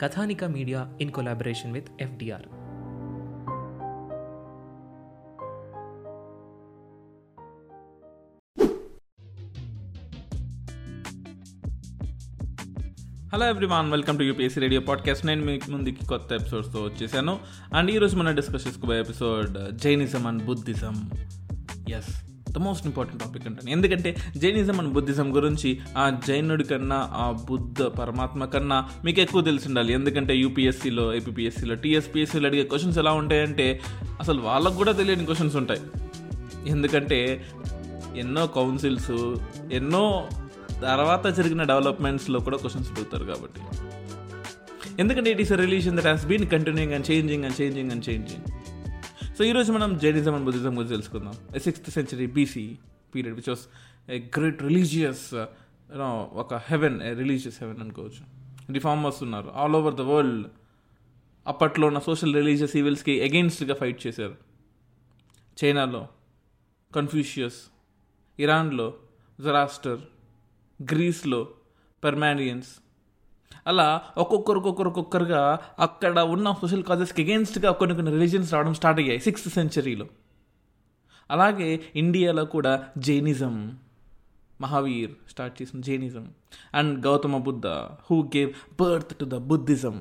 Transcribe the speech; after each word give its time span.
Kathanika 0.00 0.44
media 0.44 0.92
in 1.00 1.10
collaboration 1.10 1.72
with 1.72 1.88
FDR. 2.00 2.42
Hello 13.34 13.48
everyone 13.48 13.90
welcome 13.90 14.18
to 14.18 14.22
UPSC 14.22 14.60
radio 14.60 14.80
podcast 14.80 15.26
నేను 15.26 15.44
మీకు 15.44 15.70
ముందుకి 15.70 16.06
కొత్త 16.06 16.32
ఎపిసోడ్స్తో 16.32 16.82
వచ్చేసాను. 16.82 17.40
అండ్ 17.74 17.90
ఈరోజు 17.90 18.16
మనం 18.16 18.34
డిస్కస్ 18.34 18.66
చేసుకోబోయే 18.66 19.00
episode 19.00 19.72
Jainism 19.72 20.26
and 20.26 20.44
Buddhism. 20.44 21.10
As 21.88 22.29
the 22.54 22.58
most 22.58 22.86
important 22.86 23.22
topic 23.24 23.46
అంటాను. 23.46 23.70
ఎందుకంటే 23.70 24.16
జైనిజం 24.36 24.78
అండ్ 24.80 24.92
బుద్ధిజం 24.96 25.36
గురించి 25.36 25.70
ఆ 25.96 26.04
జైనుడి 26.28 26.64
కన్నా 26.64 26.98
ఆ 27.22 27.26
బుద్ధ 27.50 27.82
పరమాత్మ 27.82 28.44
కన్నా 28.44 28.78
మీకు 29.04 29.20
ఎక్కువ 29.20 29.42
తెలిసి 29.42 29.68
ఉండాలి 29.68 29.92
ఎందుకంటే 29.92 30.36
యూపీఎస్సీలో 30.36 31.14
ఏపీఎస్సీలో 31.14 31.74
టీఎస్పీఎస్సీలో 31.74 32.48
అడిగే 32.48 32.64
క్వశ్చన్స్ 32.64 32.98
ఎలా 32.98 33.12
ఉంటాయంటే 33.12 33.80
అసలు 34.20 34.40
వాళ్ళకు 34.40 34.74
కూడా 34.74 34.92
తెలియని 34.92 35.26
క్వశ్చన్స్ 35.30 35.56
ఉంటాయి. 35.56 35.82
ఎందుకంటే 36.66 37.20
ఎన్నో 38.16 38.46
కౌన్సిల్స్ 38.46 39.12
ఎన్నో 39.72 40.04
తర్వాత 40.82 41.26
జరిగిన 41.26 41.62
డెవలప్మెంట్స్లో 41.62 42.40
కూడా 42.40 42.56
క్వశ్చన్స్ 42.56 42.90
అడుగుతారు 42.92 43.24
కాబట్టి. 43.24 43.60
ఎందుకంటే 45.02 45.30
it 45.30 45.40
is 45.40 45.52
a 45.52 45.56
religion 45.56 45.96
that 45.96 46.06
has 46.06 46.26
been 46.26 46.46
continuing 46.54 46.94
and 46.96 47.06
changing 47.10 47.44
and 47.44 47.56
changing 47.60 47.90
and 47.90 48.04
changing 48.08 48.44
so 49.40 49.44
ఈరోజు 49.44 49.72
మనం 49.72 49.98
జైనిజం 49.98 50.34
అండ్ 50.34 50.44
బుద్ధిజం 50.44 50.76
గురించి 50.76 50.88
తెలుసుకుందాం. 50.88 51.58
Sixth 51.58 51.90
century 51.90 52.26
BC 52.26 52.76
period 53.14 53.36
which 53.36 53.48
was 53.48 53.68
a 54.10 54.18
great 54.18 54.62
religious 54.62 55.34
ఒక 56.32 56.54
హెవెన్ 56.54 57.02
ఏ 57.02 57.14
రిలీజియస్ 57.14 57.62
హెవెన్ 57.62 57.80
అనుకోవచ్చు. 57.80 58.24
Reformers 58.72 59.22
ఉన్నారు. 59.22 59.52
All 59.54 59.72
over 59.72 59.94
the 59.94 60.00
world 60.00 60.48
అప్పట్లో 61.46 61.86
ఉన్న 61.86 61.98
social 61.98 62.34
religious 62.34 62.76
ఈవిల్స్కి 62.76 63.22
అగెయిన్స్ట్గా 63.22 63.74
ఫైట్ 63.74 64.06
చేశారు. 64.06 64.36
చైనాలో 65.64 66.08
కన్ఫ్యూషియస్ 66.94 67.60
ఇరాన్లో 68.40 68.94
జరాస్టర్ 69.40 70.00
గ్రీస్లో 70.82 71.48
పర్మానియన్స్ 72.04 72.68
అలా 73.66 73.86
ఒక్కొక్కరు 74.16 74.58
ఒక్కొక్కరు 74.58 74.88
ఒక్కొక్కరుగా 74.88 75.42
అక్కడ 75.78 76.18
ఉన్న 76.30 76.52
సోషల్ 76.60 76.84
కాజెస్కి 76.84 77.22
అగేన్స్ట్గా 77.22 77.70
కొన్ని 77.72 77.94
కొన్ని 77.94 78.12
రిలీజియన్స్ 78.12 78.52
రావడం 78.54 78.74
స్టార్ట్ 78.74 79.00
అయ్యాయి 79.00 79.20
సిక్స్త్ 79.20 79.48
సెంచరీలో 79.48 80.06
అలాగే 81.30 81.68
ఇండియాలో 81.96 82.44
కూడా 82.46 82.72
జైనిజం 82.98 83.56
మహావీర్ 84.60 85.12
స్టార్ట్ 85.28 85.62
చేసిన 85.62 85.80
Jainism 85.80 86.24
and 86.74 87.06
Gautama 87.06 87.36
Buddha 87.38 87.66
who 88.10 88.16
gave 88.36 88.50
birth 88.80 89.14
to 89.20 89.24
the 89.24 89.38
Buddhism 89.44 89.96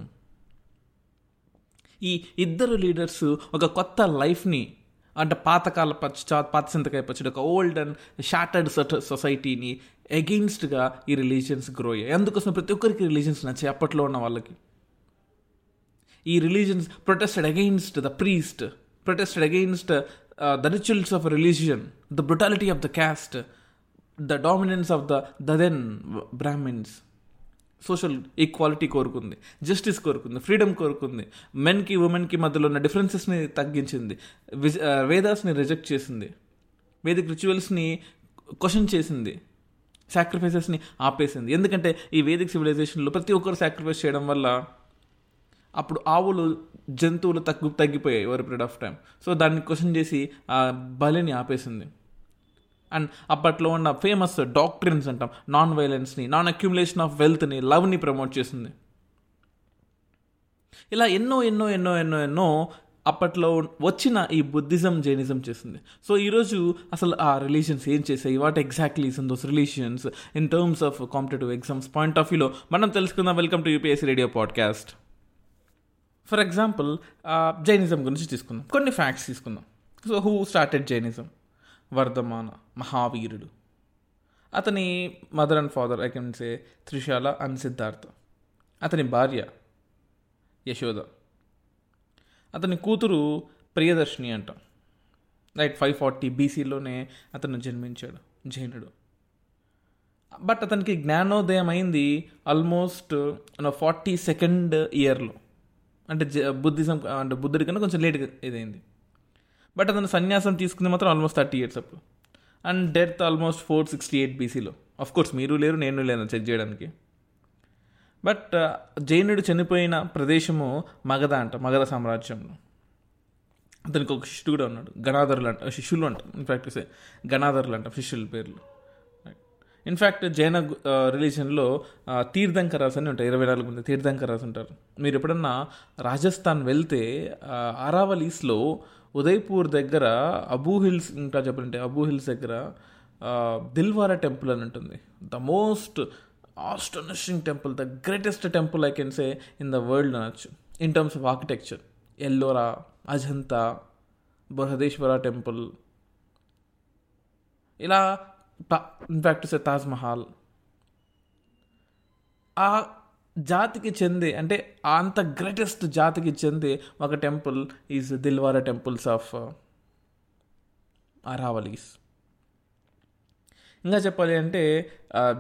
ఈ 2.02 2.12
ఇద్దరు 2.40 2.76
లీడర్స్ 2.76 3.24
ఒక 3.54 3.66
కొత్త 3.76 4.02
లైఫ్ని 4.20 4.62
అంటే 5.16 5.36
పాతకాల 5.46 5.92
పచ్చ 6.02 6.42
పాత 6.54 6.66
సింతకాయ 6.70 7.02
పచ్చడి 7.02 7.30
ఒక 7.30 7.40
ఓల్డ్ 7.50 7.80
అండ్ 7.80 7.96
షాటర్డ్ 8.24 8.70
సొసైటీని 9.02 9.72
అగెయిన్స్ట్గా 10.12 11.02
ఈ 11.10 11.16
రిలీజియన్స్ 11.16 11.72
గ్రో 11.72 11.92
అయ్యాయి. 11.92 12.14
అందుకోసం 12.14 12.52
ప్రతి 12.52 12.74
ఒక్కరికి 12.74 13.08
రిలీజియన్స్ 13.08 13.46
నచ్చాయి 13.46 13.68
అప్పట్లో 13.68 14.04
ఉన్న 14.04 14.18
వాళ్ళకి. 14.18 14.54
ఈ 16.28 16.40
religions 16.40 16.88
protested 17.08 17.46
against 17.46 18.00
the 18.00 18.08
priest 18.08 18.64
protested 19.06 19.46
against 19.46 19.92
the 20.62 20.68
rituals 20.68 21.14
of 21.14 21.26
religion 21.26 21.84
the 22.14 22.22
brutality 22.22 22.70
of 22.70 22.80
the 22.80 22.88
caste 22.88 23.38
the 24.22 24.34
dominance 24.34 24.92
of 24.92 25.06
the 25.12 25.22
the 25.42 25.56
then 25.58 26.00
Brahmins 26.34 26.90
social 27.88 28.24
equality 28.40 28.88
కోరుకుంది 28.88 29.38
జస్టిస్ 29.64 30.00
కోరుకుంది 30.00 30.40
ఫ్రీడమ్ 30.40 30.76
కోరుకుంది. 30.76 31.28
మెన్కి 31.56 31.96
ఉమెన్కి 31.96 32.38
మధ్యలో 32.38 32.68
ఉన్న 32.68 32.78
డిఫరెన్సెస్ని 32.78 33.48
తగ్గించింది. 33.48 34.18
వేదాస్ని 35.06 35.52
uh, 35.52 35.58
రిజెక్ట్ 35.58 35.92
చేసింది. 35.92 36.30
వేదిక్ 37.06 37.30
రిచువల్స్ని 37.30 38.00
క్వశ్చన్ 38.52 38.88
చేసింది. 38.96 39.42
సాక్రిఫైసెస్ని 40.12 40.80
ఆపేసింది. 41.02 41.52
ఎందుకంటే 41.52 41.98
ఈ 42.14 42.22
వేదిక 42.22 42.50
సివిలైజేషన్లో 42.50 43.12
ప్రతి 43.12 43.34
ఒక్కరు 43.34 43.56
సాక్రిఫైస్ 43.56 44.06
చేయడం 44.06 44.28
వల్ల 44.28 44.66
అప్పుడు 45.76 46.00
ఆవులు 46.08 46.62
జంతువులు 46.90 47.40
తగ్గు 47.40 47.70
తగ్గిపోయాయి 47.70 48.26
over 48.26 48.42
period 48.42 48.62
of 48.62 48.80
time 48.80 48.96
so 49.26 49.34
దాన్ని 49.34 49.62
క్వశ్చన్ 49.62 49.96
చేసి 49.96 50.30
ఆ 50.52 50.72
బలిని 50.72 51.32
ఆపేసింది. 51.32 51.86
అండ్ 52.94 53.10
అప్పట్లో 53.30 53.70
ఉన్న 53.70 53.92
ఫేమస్ 53.92 54.40
డాక్టరీన్స్ 54.40 55.08
అంటాం. 55.08 55.30
నాన్ 55.50 55.74
వైలెన్స్ని 55.74 56.28
నాన్ 56.28 56.48
అక్యుములేషన్ 56.48 57.02
ఆఫ్ 57.02 57.20
వెల్త్ని 57.20 57.62
లవ్ని 57.62 57.98
ప్రమోట్ 57.98 58.38
చేసింది. 58.38 58.70
ఇలా 60.92 61.06
ఎన్నో 61.06 61.44
ఎన్నో 61.44 61.70
ఎన్నో 61.70 61.98
ఎన్నో 61.98 62.24
ఎన్నో 62.24 62.68
అప్పట్లో 63.08 63.58
వచ్చిన 63.58 64.28
ఈ 64.32 64.42
బుద్ధిజం 64.42 65.02
జైనిజం 65.02 65.42
చేసింది. 65.50 65.80
సో 66.08 66.18
ఈరోజు 66.18 66.76
అసలు 66.94 67.16
ఆ 67.22 67.38
రిలీజియన్స్ 67.38 67.90
ఏం 67.90 68.04
చేసాయి 68.12 68.38
what 68.38 68.60
exactly 68.60 69.08
in 69.18 69.30
those 69.30 69.46
religions 69.46 70.08
in 70.36 70.50
terms 70.50 70.84
of 70.84 71.02
competitive 71.14 71.52
exams 71.52 71.90
point 71.96 72.20
of 72.20 72.28
వ్యూలో 72.32 72.54
మనం 72.72 72.90
తెలుసుకుందాం. 72.90 73.36
Welcome 73.36 73.64
to 73.64 73.70
UPSC 73.70 74.06
radio 74.06 74.28
podcast 74.28 74.92
for 76.30 76.40
example 76.40 76.98
Jainism 77.66 78.06
గురించి 78.06 78.26
తీసుకుందాం. 78.26 78.66
కొన్ని 78.72 78.92
ఫ్యాక్ట్స్ 78.92 79.28
తీసుకుందాం. 79.28 79.64
So 80.08 80.20
who 80.20 80.46
started 80.46 80.88
Jainism? 80.88 81.30
Vardhamana 81.94 82.50
మహావీరుడు. 82.78 83.48
అతని 84.54 85.18
mother 85.34 85.58
and 85.58 85.72
father 85.72 86.02
I 86.02 86.10
can 86.10 86.34
say 86.34 86.66
Trishala 86.88 87.28
and 87.42 87.60
Siddhartha 87.60 88.02
అతని 88.84 89.04
భార్య 89.04 89.46
యశోద. 90.68 91.00
అతని 92.56 92.78
కూతురు 92.78 93.44
ప్రియదర్శిని 93.76 94.32
అంట. 94.32 94.52
రైట్ 95.58 95.78
ఫైవ్ 95.78 95.94
ఫార్టీ 95.94 96.30
బీసీలోనే 96.30 97.08
అతను 97.34 97.60
జన్మించాడు 97.60 98.50
జైనుడు. 98.50 98.88
బట్ 100.42 100.60
అతనికి 100.64 100.96
జ్ఞానోదయం 100.96 101.70
అయింది 101.70 102.30
ఆల్మోస్ట్ 102.48 103.34
ఫార్టీ 103.70 104.18
సెకండ్ 104.18 104.90
ఇయర్లో. 104.94 105.34
అంటే 106.10 106.52
బుద్ధిజం 106.52 107.02
అంటే 107.20 107.36
బుద్ధుడి 107.36 107.66
కన్నా 107.66 107.82
కొంచెం 107.82 108.02
లేట్గా 108.02 108.28
ఇదైంది. 108.44 108.82
బట్ 109.78 109.90
అతను 109.90 110.08
సన్యాసం 110.08 110.56
తీసుకుంది 110.56 110.92
మాత్రం 110.92 111.10
ఆల్మోస్ట్ 111.10 111.38
థర్టీ 111.38 111.58
ఇయర్స్ 111.58 111.78
అప్పుడు. 111.78 112.02
And 112.68 112.94
death 112.94 113.22
almost 113.22 113.62
four 113.62 113.88
sixty 113.88 114.18
eight 114.18 114.38
బీసీలో. 114.38 114.74
ఆఫ్ 115.00 115.14
కోర్స్ 115.14 115.36
మీరు 115.36 115.56
లేరు 115.56 115.76
నేను 115.76 116.02
లేను 116.02 116.28
చెక్ 116.36 116.50
చేయడానికి. 116.50 116.94
బట్ 118.26 118.56
జైనుడు 119.00 119.44
చనిపోయిన 119.52 119.96
ప్రదేశము 120.16 120.84
మగధ 121.06 121.34
అంట 121.34 121.56
మగధ 121.56 121.84
సామ్రాజ్యంలో. 121.84 122.56
అతనికి 123.86 124.14
ఒక 124.14 124.26
శిష్యుడు 124.26 124.52
కూడా 124.52 124.66
ఉన్నాడు. 124.70 124.92
గణాధరులు 125.08 125.48
అంట 125.48 125.70
శిష్యులు 125.70 126.06
అంట. 126.06 126.18
ఇన్ఫ్యాక్ట్ 126.36 126.80
గణాధరులు 127.34 127.76
అంట 127.76 127.88
శిష్యుల 127.90 128.26
పేర్లు. 128.26 128.56
ఇన్ఫ్యాక్ట్ 129.88 130.26
జైన 130.30 130.58
రిలీజన్లో 130.88 131.68
తీర్థంకరాస్ 132.34 132.98
అని 132.98 133.10
ఉంటాయి. 133.10 133.30
ఇరవై 133.30 133.46
నాలుగు 133.46 133.68
మంది 133.68 133.82
తీర్థంకరాస్ 133.82 134.44
ఉంటారు. 134.44 135.02
మీరు 135.02 135.16
ఎప్పుడన్నా 135.16 135.54
రాజస్థాన్ 136.02 136.64
వెళ్తే 136.64 137.02
అరావలీస్లో 137.88 138.80
ఉదయ్పూర్ 139.16 139.68
దగ్గర 139.68 140.06
అబూ 140.50 140.74
హిల్స్ 140.84 141.12
ఇంకా 141.12 141.40
చెప్పాలంటే 141.40 141.80
అబూ 141.80 142.02
హిల్స్ 142.06 142.28
దగ్గర 142.28 142.72
దిల్వారా 143.74 144.16
టెంపుల్ 144.16 144.50
అని 144.52 144.62
ఉంటుంది. 144.62 145.00
The 145.24 145.36
most 145.36 146.02
astonishing 146.68 147.42
temple 147.42 147.74
the 147.76 147.84
greatest 148.08 148.46
temple 148.54 148.86
I 148.86 148.92
can 148.92 149.12
say 149.12 149.26
in 149.60 149.72
the 149.72 149.80
world 149.90 150.16
అనొచ్చు 150.16 150.50
in 150.82 150.94
terms 150.94 151.18
of 151.18 151.26
architecture 151.26 151.82
Ellora 152.20 152.66
Ajanta 153.10 153.62
Brihadeeswara 154.50 155.12
temple 155.18 155.62
ఇలా 157.80 158.00
in fact 159.10 159.48
say 159.48 159.58
Taj 159.68 159.86
Mahal 159.88 160.26
ఆ 162.58 162.70
జాతికి 163.36 163.92
చెంది 164.00 164.30
అంటే 164.36 164.56
అంత 164.94 165.20
గ్రేటెస్ట్ 165.40 165.84
జాతికి 165.98 166.32
చెంది 166.42 166.72
ఒక 167.02 167.14
temple 167.24 167.60
is 167.92 168.10
Dilwara 168.26 168.62
temples 168.70 169.08
of 169.08 169.30
Aravallis 171.24 171.88
ఇంకా 173.86 173.98
చెప్పాలి 173.98 174.34
అంటే 174.36 174.64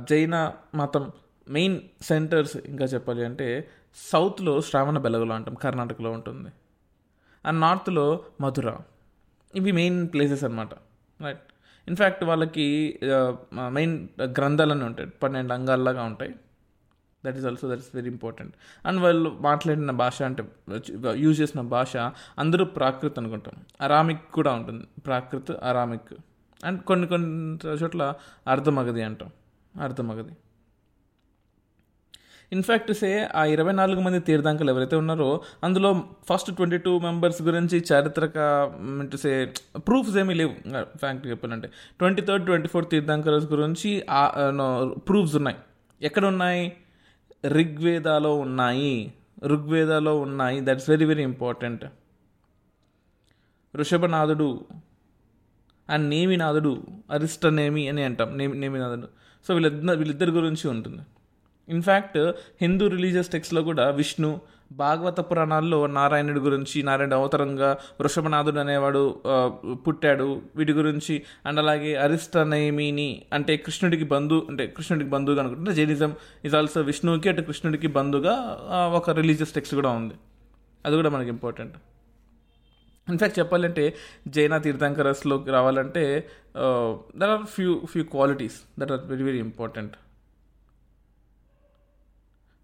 జైన 0.10 0.36
మతం 0.76 1.06
మెయిన్ 1.50 1.78
సెంటర్స్ 2.02 2.56
ఇంకా 2.58 2.86
చెప్పాలి 2.86 3.22
అంటే 3.26 3.48
సౌత్లో 4.12 4.54
శ్రావణ 4.62 4.98
బెలగులు 4.98 5.34
అంటాం 5.34 5.56
కర్ణాటకలో 5.64 6.10
ఉంటుంది. 6.12 6.50
అండ్ 7.46 7.60
నార్త్లో 7.62 8.06
మధుర. 8.42 8.70
ఇవి 9.56 9.72
మెయిన్ 9.72 10.00
ప్లేసెస్ 10.08 10.44
అనమాట 10.44 10.74
రైట్ 11.20 11.46
ఇన్ఫ్యాక్ట్ 11.88 12.24
వాళ్ళకి 12.24 12.68
మెయిన్ 13.70 13.96
గ్రంథాలన్నీ 14.22 14.86
ఉంటాయి. 14.86 15.10
పన్నెండు 15.24 15.54
అంగాల్లాగా 15.54 16.04
ఉంటాయి. 16.04 16.34
That 17.24 17.38
is 17.38 17.46
also 17.46 17.66
that 17.72 17.80
is 17.80 17.92
very 17.96 18.10
important 18.10 18.54
and 18.86 19.00
వాళ్ళు 19.02 19.30
మాట్లాడిన 19.42 19.92
భాష 20.04 20.22
అంటే 20.22 20.44
యూజ్ 21.24 21.38
చేసిన 21.42 21.62
భాష 21.76 21.98
అందరూ 22.44 22.66
ప్రాకృత్ 22.78 23.20
అనుకుంటాం. 23.20 23.56
అరామిక్ 23.82 24.26
కూడా 24.34 24.54
ఉంటుంది. 24.54 24.86
ప్రాకృత్ 25.06 25.52
అరామిక్ 25.64 26.14
అండ్ 26.66 26.82
కొన్ని 26.82 27.08
కొన్ని 27.08 27.58
చోట్ల 27.68 28.14
అర్ధమగది 28.48 29.02
అంటాం. 29.04 29.30
అర్ధమగది 29.82 30.34
ఇన్ఫ్యాక్ట్ 32.52 32.94
సే 32.94 33.30
ఆ 33.36 33.46
ఇరవై 33.46 33.74
నాలుగు 33.74 34.00
మంది 34.02 34.20
తీర్థంకలు 34.20 34.70
ఎవరైతే 34.70 34.96
ఉన్నారో 34.96 35.42
అందులో 35.64 36.04
ఫస్ట్ 36.30 36.56
ట్వంటీ 36.56 36.78
టూ 36.78 37.00
మెంబర్స్ 37.00 37.42
గురించి 37.42 37.84
చారిత్రక 37.92 38.38
సే 39.16 39.54
ప్రూఫ్స్ 39.78 40.18
ఏమీ 40.18 40.34
లేవు. 40.34 40.54
ఫ్యాంక్ 40.98 41.28
చెప్పాలంటే. 41.28 41.68
ట్వంటీ 42.00 42.22
థర్డ్ 42.22 42.46
ట్వంటీ 42.46 42.68
ఫోర్త్ 42.68 42.90
తీర్థంకర్స్ 42.90 43.52
గురించి 43.52 44.04
ప్రూఫ్స్ 45.08 45.36
ఉన్నాయి. 45.36 45.58
ఎక్కడ 46.02 46.26
ఉన్నాయి? 46.26 46.74
ఋగ్వేదాలో 47.46 48.36
ఉన్నాయి. 48.38 49.14
ఋగ్వేదాలో 49.46 50.20
ఉన్నాయి. 50.20 50.60
దట్స్ 50.62 50.90
వెరీ 50.90 51.06
వెరీ 51.06 51.24
ఇంపార్టెంట్ 51.24 51.86
వృషభనాథుడు 53.76 54.66
అండ్ 55.90 56.06
నేమినాథుడు 56.10 56.74
అరిష్ట 57.12 57.46
నేమి 57.60 57.84
అని 57.90 58.04
అంటాం. 58.04 58.38
నేమి 58.38 58.58
నేమినాథుడు. 58.58 59.08
సో 59.48 59.54
వీళ్ళిద్దరు 59.54 59.98
వీళ్ళిద్దరి 59.98 60.32
గురించి 60.32 60.66
ఉంటుంది. 60.70 61.02
ఇన్ఫ్యాక్ట్ 61.70 62.18
హిందూ 62.62 62.88
రిలీజియస్ 62.88 63.30
టెక్స్ట్లో 63.30 63.62
కూడా 63.62 63.90
విష్ణు 63.90 64.30
భాగవత 64.72 65.20
పురాణాల్లో 65.20 65.78
నారాయణుడి 65.88 66.40
గురించి 66.40 66.78
నారాయణ 66.84 67.14
అవతరంగా 67.14 67.70
వృషభనాథుడు 68.02 68.60
అనేవాడు 68.60 69.04
పుట్టాడు. 69.88 70.28
వీటి 70.56 70.74
గురించి 70.80 71.16
అండ్ 71.46 71.60
అలాగే 71.60 71.96
అరిష్టనేమిని 71.96 73.10
అంటే 73.34 73.58
కృష్ణుడికి 73.58 74.04
బంధు 74.04 74.38
అంటే 74.50 74.68
కృష్ణుడికి 74.78 75.10
బంధువుగా 75.10 75.42
అనుకుంటే 75.44 75.74
జైనిజం 75.74 76.14
ఇస్ 76.46 76.56
ఆల్సో 76.56 76.82
విష్ణువుకి 76.82 77.30
అటు 77.30 77.42
కృష్ణుడికి 77.42 77.88
బంధుగా 77.88 78.36
ఒక 78.98 79.10
రిలీజియస్ 79.22 79.54
టెక్స్ట్ 79.54 79.76
కూడా 79.76 79.90
ఉంది. 79.90 80.14
అది 80.86 80.96
కూడా 80.96 81.10
మనకి 81.10 81.30
ఇంపార్టెంట్ 81.30 81.78
ఇన్ఫ్యాక్ట్ 83.12 83.40
చెప్పాలంటే 83.40 83.86
జైన 84.28 84.58
తీర్థంకరస్లోకి 84.58 85.52
రావాలంటే 85.52 86.04
there 87.22 87.32
are 87.36 87.46
few 87.56 87.74
few 87.86 88.04
qualities 88.04 88.58
that 88.80 88.92
are 88.92 89.04
very 89.06 89.24
very 89.24 89.40
important 89.40 89.96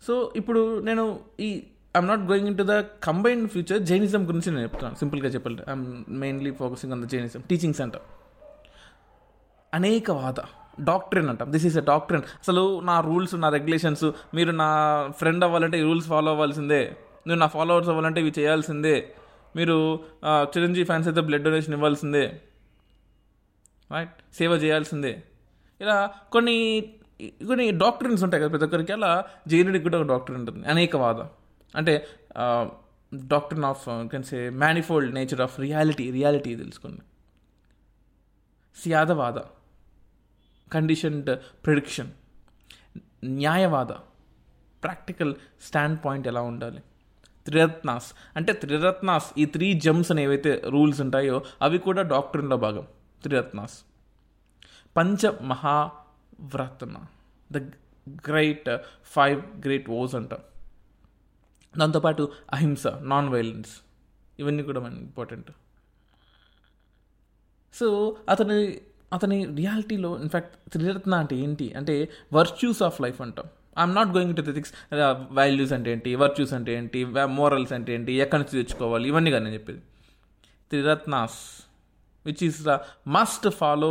so 0.03 0.33
ఇప్పుడు 0.35 0.61
నేను 0.79 1.03
ఈ 1.39 1.49
I'm 1.97 2.07
not 2.07 2.23
going 2.31 2.47
into 2.57 2.63
the 2.63 2.73
combined 3.03 3.47
future 3.49 3.79
Jainism 3.79 4.27
గురించి 4.27 4.49
నేను 4.51 4.63
చెప్తాను. 4.63 4.95
సింపుల్గా 4.95 5.29
చెప్పాలంటే 5.29 5.63
I'm 5.67 5.85
mainly 6.09 6.51
focusing 6.51 6.93
on 6.93 7.01
the 7.03 7.07
Jainism 7.13 7.43
teaching 7.49 7.73
centre 7.73 8.01
Anekavada 9.73 10.39
doctrine 10.79 11.29
అంటాం. 11.29 11.51
దిస్ 11.51 11.65
ఈస్ 11.65 11.77
ఎ 11.77 11.81
డాక్టరేన్ 11.81 12.23
అసలు 12.43 12.79
నా 12.79 12.95
రూల్స్ 12.99 13.35
నా 13.35 13.49
రెగ్యులేషన్స్ 13.49 14.05
మీరు 14.33 14.51
నా 14.51 14.69
ఫ్రెండ్ 15.19 15.43
అవ్వాలంటే 15.43 15.77
ఈ 15.79 15.81
రూల్స్ 15.81 16.07
ఫాలో 16.07 16.31
అవ్వాల్సిందే. 16.31 16.81
మీరు 17.27 17.39
నా 17.39 17.47
ఫాలోవర్స్ 17.47 17.89
అవ్వాలంటే 17.89 18.21
ఇవి 18.21 18.33
చేయాల్సిందే. 18.39 18.95
మీరు 19.55 20.05
చిరంజీవి 20.31 20.85
ఫ్యాన్స్ 20.85 21.07
అయితే 21.07 21.21
బ్లడ్ 21.21 21.43
డొనేషన్ 21.43 21.73
ఇవ్వాల్సిందే. 21.73 22.25
రైట్ 23.91 24.13
సేవ 24.33 24.51
చేయాల్సిందే. 24.51 25.23
ఇలా 25.81 25.97
కొన్ని 26.31 26.57
కొన్ని 27.47 27.71
డాక్టరీన్స్ 27.71 28.23
ఉంటాయి 28.23 28.41
కదా 28.41 28.49
ప్రతి 28.49 28.65
ఒక్కరికి. 28.65 28.93
అలా 28.93 29.25
జైనుడికి 29.47 29.83
కూడా 29.83 29.99
ఒక 29.99 30.07
డాక్టర్ 30.07 30.35
ఉంటుంది. 30.35 30.67
అనేకవాద. 30.67 31.19
అంటే 31.75 32.07
doctrine 33.27 33.59
of 33.59 33.85
can 33.89 34.23
say 34.23 34.49
manifold 34.49 35.13
nature 35.15 35.41
of 35.41 35.59
reality 35.59 36.11
reality 36.11 36.55
తెలుసుకోండి 36.55 37.01
Syadvada. 38.83 39.37
Conditioned 40.73 41.39
prediction 41.65 42.11
Nayavada. 43.25 43.91
Practical 44.83 45.35
stand 45.61 45.99
point 46.05 46.27
ఎలా 46.27 46.41
ఉండాలి? 46.41 46.81
త్రిరత్నాస్. 47.45 48.13
అంటే 48.35 48.53
త్రిరత్నాస్ 48.53 49.31
ఈ 49.37 49.45
త్రీ 49.45 49.73
జమ్స్ 49.73 50.11
అని 50.11 50.23
ఏవైతే 50.23 50.61
రూల్స్ 50.65 51.01
ఉంటాయో 51.01 51.43
అవి 51.61 51.77
కూడా 51.77 52.01
డాక్టర్లో 52.01 52.57
భాగం. 52.57 52.87
త్రిరత్నాస్. 53.23 53.79
పంచ 54.97 55.39
మహావ్రతన 55.41 56.95
the 57.51 57.57
great 58.09 58.77
five 59.03 59.41
great 59.59 59.89
vows 59.89 60.15
అంట. 60.15 60.33
దాంతోపాటు 61.77 62.31
అహింస 62.53 62.87
నాన్ 62.87 63.29
వైలెన్స్ 63.29 63.69
ఇవన్నీ 64.39 64.63
కూడా 64.63 64.79
మన 64.79 64.93
ఇంపార్టెంట్. 64.93 65.51
సో 67.73 68.17
అతని 68.29 68.81
అతని 69.13 69.45
రియాలిటీలో 69.45 70.19
ఇన్ఫ్యాక్ట్ 70.19 70.69
త్రిరత్న 70.69 71.15
అంటే 71.15 71.35
ఏంటి? 71.35 71.73
అంటే 71.73 72.09
వర్చ్యూస్ 72.33 72.83
ఆఫ్ 72.83 73.01
లైఫ్ 73.01 73.21
అంటాం. 73.21 73.45
I'm 73.79 73.95
not 73.95 74.09
going 74.09 74.35
to 74.35 74.41
ethics 74.51 74.73
values 75.31 75.73
అంటే 75.73 75.91
ఏంటి 75.91 76.15
వర్చ్యూస్ 76.15 76.53
అంటే 76.53 76.71
ఏంటి 76.77 77.05
మోరల్స్ 77.39 77.73
అంటే 77.77 77.93
ఏంటి 77.93 78.13
ఎక్కడి 78.23 78.43
నుంచి 78.43 78.63
తెచ్చుకోవాలి 78.63 79.07
ఇవన్నీ 79.07 79.31
కానీ 79.31 79.43
నేను 79.43 79.53
చెప్పేది. 79.53 79.81
Triratnas 80.69 81.39
which 82.25 82.43
is 82.43 82.61
the 82.63 82.77
must 83.07 83.47
follow 83.49 83.89